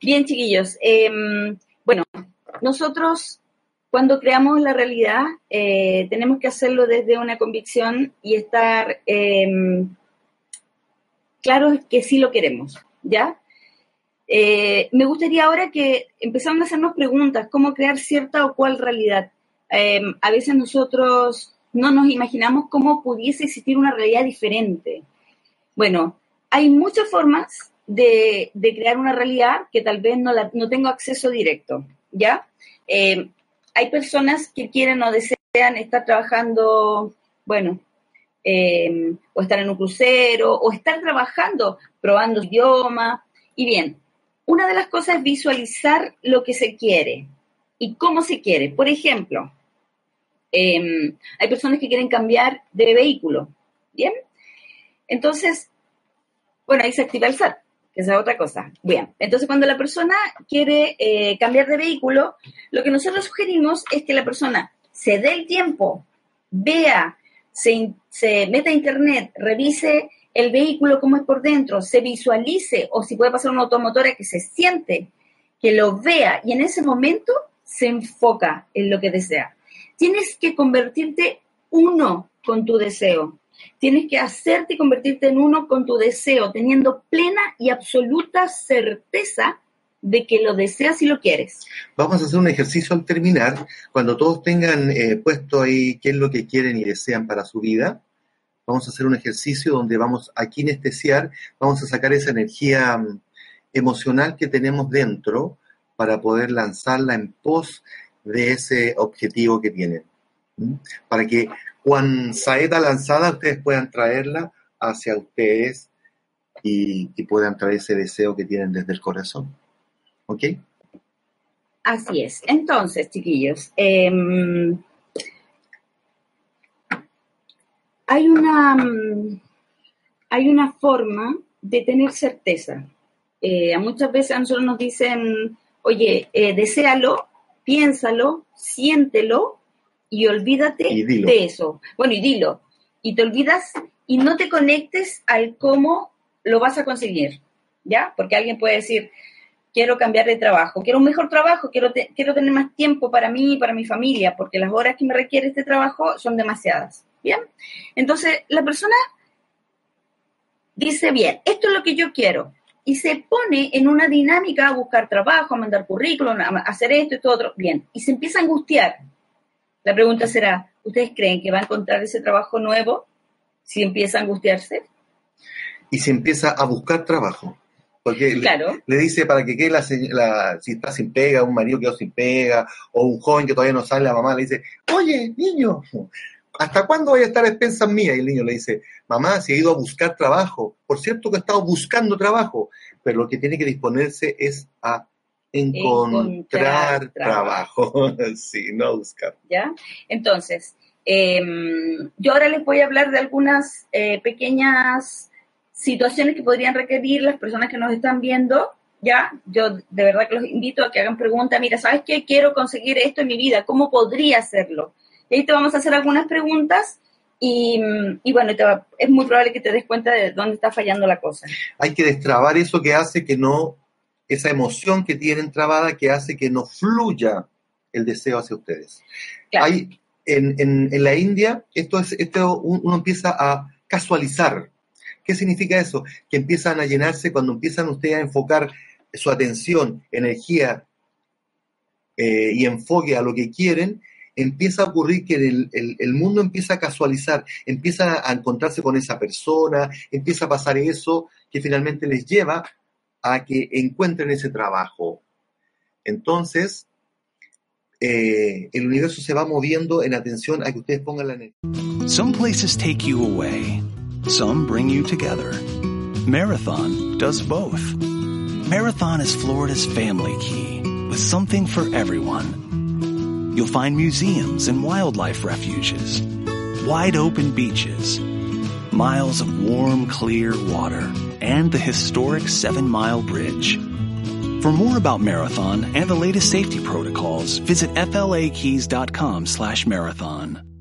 Bien, 0.00 0.24
chiquillos. 0.24 0.78
Eh, 0.80 1.10
bueno, 1.84 2.04
nosotros 2.60 3.40
cuando 3.90 4.20
creamos 4.20 4.60
la 4.60 4.72
realidad 4.72 5.24
eh, 5.50 6.06
tenemos 6.10 6.38
que 6.38 6.46
hacerlo 6.46 6.86
desde 6.86 7.18
una 7.18 7.38
convicción 7.38 8.14
y 8.22 8.36
estar 8.36 9.00
eh, 9.04 9.84
claros 11.42 11.80
que 11.90 12.02
sí 12.02 12.18
lo 12.18 12.30
queremos, 12.30 12.78
¿ya? 13.02 13.38
Eh, 14.34 14.88
me 14.92 15.04
gustaría 15.04 15.44
ahora 15.44 15.70
que 15.70 16.06
empezamos 16.18 16.62
a 16.62 16.64
hacernos 16.64 16.94
preguntas, 16.94 17.48
cómo 17.50 17.74
crear 17.74 17.98
cierta 17.98 18.46
o 18.46 18.54
cual 18.54 18.78
realidad. 18.78 19.30
a 20.20 20.30
veces 20.30 20.54
nosotros 20.54 21.54
no 21.72 21.90
nos 21.90 22.08
imaginamos 22.08 22.70
cómo 22.70 23.02
pudiese 23.02 23.44
existir 23.44 23.76
una 23.76 23.92
realidad 23.92 24.24
diferente. 24.24 25.02
Bueno, 25.74 26.16
hay 26.50 26.70
muchas 26.70 27.10
formas 27.10 27.72
de, 27.86 28.50
crear 28.54 28.96
una 28.96 29.12
realidad 29.12 29.62
que 29.70 29.82
tal 29.82 30.00
vez 30.00 30.16
no, 30.18 30.68
tengo 30.70 30.88
acceso 30.88 31.30
directo, 31.30 31.84
¿ya? 32.10 32.46
Eh, 32.86 33.28
hay 33.74 33.90
personas 33.90 34.50
que 34.54 34.70
quieren 34.70 35.02
o 35.02 35.10
desean 35.10 35.76
estar 35.76 36.04
trabajando, 36.06 37.14
bueno, 37.44 37.78
eh, 38.44 39.12
o 39.34 39.42
estar 39.42 39.58
en 39.58 39.68
un 39.70 39.76
crucero, 39.76 40.54
o 40.54 40.72
estar 40.72 41.00
trabajando, 41.00 41.78
probando 42.00 42.42
idioma. 42.42 43.24
Y 43.56 43.66
bien, 43.66 43.96
una 44.46 44.66
de 44.66 44.74
las 44.74 44.88
cosas 44.88 45.16
es 45.16 45.22
visualizar 45.22 46.14
lo 46.22 46.42
que 46.42 46.54
se 46.54 46.76
quiere 46.76 47.26
y 47.78 47.94
cómo 47.94 48.22
se 48.22 48.40
quiere. 48.40 48.70
Por 48.70 48.88
ejemplo, 48.88 49.52
eh, 50.50 51.14
hay 51.38 51.48
personas 51.48 51.78
que 51.78 51.88
quieren 51.88 52.08
cambiar 52.08 52.62
de 52.72 52.94
vehículo, 52.94 53.48
¿bien? 53.92 54.12
Entonces, 55.08 55.70
bueno, 56.66 56.84
ahí 56.84 56.92
se 56.92 57.02
activa 57.02 57.26
el 57.26 57.34
SAT, 57.34 57.58
que 57.94 58.00
es 58.02 58.08
otra 58.08 58.36
cosa. 58.36 58.72
Bien, 58.82 59.14
entonces 59.18 59.46
cuando 59.46 59.66
la 59.66 59.76
persona 59.76 60.14
quiere 60.48 60.96
eh, 60.98 61.38
cambiar 61.38 61.66
de 61.66 61.76
vehículo, 61.76 62.36
lo 62.70 62.82
que 62.82 62.90
nosotros 62.90 63.24
sugerimos 63.24 63.84
es 63.90 64.04
que 64.04 64.14
la 64.14 64.24
persona 64.24 64.72
se 64.90 65.18
dé 65.18 65.32
el 65.32 65.46
tiempo, 65.46 66.06
vea, 66.50 67.18
se, 67.50 67.92
se 68.08 68.46
meta 68.46 68.70
a 68.70 68.74
internet, 68.74 69.32
revise 69.36 70.10
el 70.34 70.50
vehículo 70.50 71.00
cómo 71.00 71.16
es 71.16 71.22
por 71.22 71.42
dentro, 71.42 71.82
se 71.82 72.00
visualice 72.00 72.88
o 72.92 73.02
si 73.02 73.16
puede 73.16 73.30
pasar 73.30 73.50
una 73.50 73.62
automotora 73.62 74.14
que 74.14 74.24
se 74.24 74.40
siente, 74.40 75.08
que 75.60 75.72
lo 75.72 76.00
vea 76.00 76.40
y 76.44 76.52
en 76.52 76.62
ese 76.62 76.82
momento 76.82 77.32
se 77.64 77.86
enfoca 77.86 78.66
en 78.74 78.90
lo 78.90 79.00
que 79.00 79.10
desea. 79.10 79.54
Tienes 79.96 80.36
que 80.40 80.54
convertirte 80.54 81.40
uno 81.70 82.30
con 82.44 82.64
tu 82.64 82.76
deseo. 82.76 83.38
Tienes 83.78 84.06
que 84.08 84.18
hacerte 84.18 84.76
convertirte 84.76 85.28
en 85.28 85.38
uno 85.38 85.68
con 85.68 85.86
tu 85.86 85.96
deseo, 85.96 86.50
teniendo 86.50 87.04
plena 87.08 87.40
y 87.58 87.70
absoluta 87.70 88.48
certeza 88.48 89.60
de 90.00 90.26
que 90.26 90.42
lo 90.42 90.54
deseas 90.54 91.00
y 91.00 91.06
lo 91.06 91.20
quieres. 91.20 91.64
Vamos 91.96 92.20
a 92.20 92.26
hacer 92.26 92.38
un 92.38 92.48
ejercicio 92.48 92.94
al 92.94 93.04
terminar, 93.04 93.66
cuando 93.92 94.16
todos 94.16 94.42
tengan 94.42 94.90
eh, 94.90 95.16
puesto 95.16 95.62
ahí 95.62 95.98
qué 95.98 96.10
es 96.10 96.16
lo 96.16 96.30
que 96.30 96.46
quieren 96.46 96.76
y 96.76 96.84
desean 96.84 97.26
para 97.26 97.44
su 97.44 97.60
vida. 97.60 98.02
Vamos 98.66 98.86
a 98.86 98.90
hacer 98.90 99.06
un 99.06 99.14
ejercicio 99.14 99.72
donde 99.72 99.96
vamos 99.96 100.30
a 100.34 100.46
kinestesiar, 100.46 101.30
vamos 101.58 101.82
a 101.82 101.86
sacar 101.86 102.12
esa 102.12 102.30
energía 102.30 102.96
um, 102.96 103.20
emocional 103.72 104.36
que 104.36 104.46
tenemos 104.46 104.88
dentro 104.90 105.58
para 105.96 106.20
poder 106.20 106.50
lanzarla 106.50 107.14
en 107.14 107.32
pos 107.32 107.82
de 108.24 108.52
ese 108.52 108.94
objetivo 108.96 109.60
que 109.60 109.70
tienen. 109.70 110.04
Para 111.08 111.26
que 111.26 111.48
cuando 111.82 112.32
saeta 112.34 112.78
lanzada 112.78 113.30
ustedes 113.30 113.62
puedan 113.62 113.90
traerla 113.90 114.52
hacia 114.78 115.16
ustedes 115.16 115.90
y, 116.62 117.10
y, 117.16 117.22
puedan 117.24 117.56
traer 117.56 117.76
ese 117.76 117.94
deseo 117.94 118.36
que 118.36 118.44
tienen 118.44 118.72
desde 118.72 118.92
el 118.92 119.00
corazón. 119.00 119.52
¿Ok? 120.26 120.44
Así 121.84 122.22
es. 122.22 122.42
Entonces, 122.46 123.10
chiquillos, 123.10 123.72
eh, 123.76 124.10
hay 128.12 128.28
una 128.28 128.76
hay 130.30 130.48
una 130.48 130.72
forma 130.72 131.36
de 131.60 131.80
tener 131.82 132.10
certeza. 132.12 132.84
Eh, 133.40 133.76
muchas 133.78 134.10
veces 134.12 134.32
a 134.36 134.38
nosotros 134.38 134.64
nos 134.64 134.78
dicen, 134.78 135.56
oye, 135.82 136.28
eh, 136.32 136.54
deséalo 136.54 137.28
piénsalo, 137.64 138.44
siéntelo 138.56 139.58
y 140.10 140.26
olvídate 140.26 140.88
Y 140.92 141.02
de 141.26 141.44
eso. 141.44 141.80
Bueno, 141.96 142.12
y 142.14 142.20
dilo. 142.20 142.60
Y 143.02 143.14
te 143.14 143.22
olvidas 143.22 143.72
y 144.06 144.18
no 144.18 144.36
te 144.36 144.48
conectes 144.48 145.22
al 145.26 145.56
cómo 145.56 146.10
lo 146.44 146.58
vas 146.60 146.76
a 146.78 146.84
conseguir, 146.84 147.40
¿ya? 147.84 148.12
Porque 148.16 148.36
alguien 148.36 148.58
puede 148.58 148.76
decir, 148.76 149.10
quiero 149.72 149.96
cambiar 149.96 150.26
de 150.26 150.36
trabajo, 150.36 150.82
quiero 150.82 150.98
un 150.98 151.04
mejor 151.04 151.28
trabajo, 151.28 151.70
quiero, 151.70 151.92
te- 151.92 152.10
quiero 152.16 152.34
tener 152.34 152.52
más 152.52 152.74
tiempo 152.74 153.10
para 153.10 153.30
mí 153.30 153.54
y 153.54 153.58
para 153.58 153.72
mi 153.72 153.84
familia, 153.84 154.34
porque 154.36 154.58
las 154.58 154.72
horas 154.72 154.96
que 154.96 155.04
me 155.04 155.14
requiere 155.14 155.46
este 155.48 155.62
trabajo 155.64 156.18
son 156.18 156.36
demasiadas, 156.36 157.04
¿bien? 157.22 157.40
Entonces, 157.94 158.40
la 158.48 158.62
persona 158.62 158.94
dice, 160.74 161.10
bien, 161.10 161.40
esto 161.44 161.68
es 161.68 161.74
lo 161.74 161.82
que 161.82 161.94
yo 161.94 162.12
quiero, 162.12 162.52
y 162.84 162.96
se 162.96 163.24
pone 163.28 163.70
en 163.72 163.86
una 163.86 164.08
dinámica 164.08 164.68
a 164.68 164.72
buscar 164.72 165.08
trabajo, 165.08 165.54
a 165.54 165.58
mandar 165.58 165.86
currículum, 165.86 166.40
a 166.40 166.58
hacer 166.66 166.92
esto 166.92 167.14
y 167.14 167.20
todo 167.20 167.34
otro, 167.34 167.52
bien, 167.56 167.86
y 167.92 168.00
se 168.00 168.12
empieza 168.12 168.40
a 168.40 168.42
angustiar. 168.42 168.96
La 169.84 169.94
pregunta 169.94 170.26
será, 170.26 170.70
¿ustedes 170.82 171.10
creen 171.14 171.42
que 171.42 171.50
va 171.50 171.58
a 171.58 171.62
encontrar 171.62 172.02
ese 172.02 172.20
trabajo 172.20 172.58
nuevo 172.58 173.06
si 173.62 173.82
empieza 173.82 174.18
a 174.18 174.22
angustiarse? 174.22 174.82
Y 175.90 175.98
se 175.98 176.10
empieza 176.10 176.50
a 176.50 176.64
buscar 176.64 177.04
trabajo. 177.04 177.56
Porque 178.02 178.34
le, 178.86 178.96
dice 178.96 179.26
para 179.26 179.44
que 179.44 179.56
quede 179.56 179.70
la, 179.70 179.84
la, 180.10 180.60
si 180.60 180.72
está 180.72 180.90
sin 180.90 181.12
pega, 181.12 181.44
un 181.44 181.54
marido 181.54 181.78
quedó 181.78 181.96
sin 181.96 182.10
pega, 182.10 182.66
o 182.90 183.04
un 183.04 183.20
joven 183.20 183.46
que 183.46 183.54
todavía 183.54 183.72
no 183.72 183.84
sale, 183.84 184.04
la 184.04 184.12
mamá 184.12 184.34
le 184.34 184.42
dice, 184.42 184.62
oye, 184.92 185.32
niño, 185.36 185.82
¿hasta 186.58 186.86
cuándo 186.86 187.12
voy 187.12 187.22
a 187.22 187.26
estar 187.26 187.44
a 187.44 187.48
expensas 187.48 187.88
mías? 187.88 188.16
Y 188.16 188.20
el 188.20 188.26
niño 188.26 188.44
le 188.44 188.54
dice, 188.54 188.82
mamá, 189.08 189.40
si 189.40 189.52
he 189.52 189.58
ido 189.58 189.72
a 189.72 189.76
buscar 189.76 190.16
trabajo, 190.16 190.76
por 190.86 190.98
cierto 190.98 191.30
que 191.30 191.36
he 191.36 191.40
estado 191.40 191.64
buscando 191.64 192.16
trabajo, 192.16 192.70
pero 193.02 193.18
lo 193.18 193.28
que 193.28 193.38
tiene 193.38 193.58
que 193.58 193.64
disponerse 193.64 194.36
es 194.38 194.68
a 194.82 195.08
encontrar, 195.52 197.12
trabajo, 197.12 198.16
sí, 198.36 198.70
no 198.72 198.96
buscar. 198.96 199.36
¿Ya? 199.50 199.72
Entonces, 200.08 200.74
em, 201.04 202.10
yo 202.16 202.32
ahora 202.32 202.48
les 202.48 202.64
voy 202.64 202.80
a 202.80 202.86
hablar 202.86 203.10
de 203.10 203.18
algunas 203.18 203.86
eh, 203.92 204.20
pequeñas 204.22 205.30
situaciones 205.72 206.34
que 206.34 206.42
podrían 206.42 206.74
requerir 206.74 207.22
las 207.22 207.38
personas 207.38 207.68
que 207.68 207.78
nos 207.78 207.92
están 207.92 208.20
viendo. 208.20 208.70
Ya, 209.00 209.32
yo 209.46 209.70
de 209.70 210.04
verdad 210.04 210.28
que 210.28 210.36
los 210.36 210.44
invito 210.44 210.84
a 210.84 210.92
que 210.92 211.00
hagan 211.00 211.16
preguntas. 211.16 211.60
Mira, 211.60 211.76
¿sabes 211.76 212.02
qué? 212.06 212.24
Quiero 212.24 212.54
conseguir 212.54 212.98
esto 212.98 213.22
en 213.22 213.26
mi 213.26 213.36
vida. 213.36 213.64
¿Cómo 213.64 213.90
podría 213.90 214.38
hacerlo? 214.38 214.94
Y 215.32 215.36
ahí 215.36 215.46
te 215.46 215.52
vamos 215.54 215.74
a 215.74 215.78
hacer 215.78 215.94
algunas 215.94 216.26
preguntas 216.26 217.00
y, 217.40 217.80
bueno, 218.32 218.52
es 218.98 219.08
muy 219.08 219.24
probable 219.24 219.50
que 219.50 219.60
te 219.60 219.72
des 219.72 219.86
cuenta 219.86 220.12
de 220.12 220.32
dónde 220.32 220.56
está 220.56 220.70
fallando 220.70 221.06
la 221.06 221.20
cosa. 221.20 221.46
Hay 221.78 221.94
que 221.94 222.04
destrabar 222.04 222.58
eso 222.58 222.82
que 222.82 222.92
hace 222.92 223.24
que 223.24 223.38
no, 223.38 223.78
esa 224.28 224.50
emoción 224.50 225.04
que 225.06 225.14
tienen 225.14 225.50
trabada 225.50 225.96
que 225.96 226.10
hace 226.10 226.36
que 226.36 226.50
no 226.50 226.66
fluya 226.66 227.46
el 227.94 228.04
deseo 228.04 228.38
hacia 228.38 228.56
ustedes. 228.56 229.02
Hay, 229.58 229.98
en, 230.26 230.54
en, 230.58 231.02
la 231.02 231.14
India, 231.14 231.64
esto 231.74 231.98
es, 231.98 232.12
esto 232.12 232.60
uno 232.60 232.94
empieza 232.94 233.34
a 233.36 233.68
casualizar. 233.86 234.70
¿Qué 235.24 235.34
significa 235.34 235.80
eso? 235.80 236.04
Que 236.28 236.36
empiezan 236.36 236.78
a 236.78 236.84
llenarse 236.84 237.32
cuando 237.32 237.52
empiezan 237.52 237.88
ustedes 237.88 238.16
a 238.16 238.20
enfocar 238.20 238.70
su 239.14 239.30
atención, 239.30 240.04
energía 240.12 240.84
eh, 242.18 242.52
y 242.52 242.66
enfoque 242.66 243.16
a 243.16 243.22
lo 243.22 243.34
que 243.34 243.50
quieren, 243.50 244.02
empieza 244.36 244.82
a 244.82 244.86
ocurrir 244.86 245.24
que 245.24 245.34
el, 245.34 245.70
el, 245.72 246.14
mundo 246.14 246.40
empieza 246.40 246.74
a 246.74 246.78
casualizar, 246.78 247.44
empieza 247.66 248.28
a 248.28 248.32
encontrarse 248.32 248.82
con 248.82 248.96
esa 248.96 249.18
persona, 249.18 249.90
empieza 250.10 250.46
a 250.46 250.48
pasar 250.48 250.78
eso 250.78 251.28
que 251.50 251.60
finalmente 251.60 252.06
les 252.06 252.24
lleva 252.24 252.64
a 253.22 253.44
que 253.44 253.68
encuentren 253.72 254.30
ese 254.30 254.50
trabajo. 254.50 255.22
Entonces, 256.04 256.86
eh, 258.00 258.68
el 258.72 258.86
universo 258.86 259.20
se 259.20 259.34
va 259.34 259.46
moviendo 259.46 260.02
en 260.02 260.14
atención 260.14 260.66
a 260.66 260.72
que 260.72 260.80
ustedes 260.80 261.00
pongan 261.00 261.28
la 261.28 261.34
energía. 261.34 261.54
Some 262.06 262.32
places 262.32 262.76
take 262.76 263.06
you 263.06 263.24
away, 263.24 263.82
some 264.26 264.66
bring 264.66 264.88
you 264.88 265.04
together. 265.04 265.52
Marathon 266.26 267.18
does 267.18 267.40
both. 267.42 267.80
Marathon 268.68 269.20
is 269.20 269.34
Florida's 269.36 269.86
family 269.86 270.34
key, 270.40 270.80
with 271.10 271.18
something 271.18 271.66
for 271.66 271.82
everyone. 271.94 272.81
You'll 273.54 273.66
find 273.66 273.96
museums 273.96 274.68
and 274.68 274.82
wildlife 274.82 275.44
refuges, 275.44 276.22
wide 276.86 277.16
open 277.16 277.54
beaches, 277.54 278.18
miles 278.90 279.40
of 279.40 279.62
warm, 279.62 280.06
clear 280.06 280.52
water, 280.72 281.12
and 281.40 281.70
the 281.70 281.78
historic 281.78 282.48
Seven 282.48 282.88
Mile 282.88 283.22
Bridge. 283.22 283.76
For 284.62 284.72
more 284.72 284.96
about 284.96 285.20
Marathon 285.20 285.96
and 285.96 286.08
the 286.08 286.14
latest 286.14 286.50
safety 286.50 286.82
protocols, 286.82 287.58
visit 287.58 287.90
flakeys.com 287.94 289.46
slash 289.46 289.86
marathon. 289.86 290.71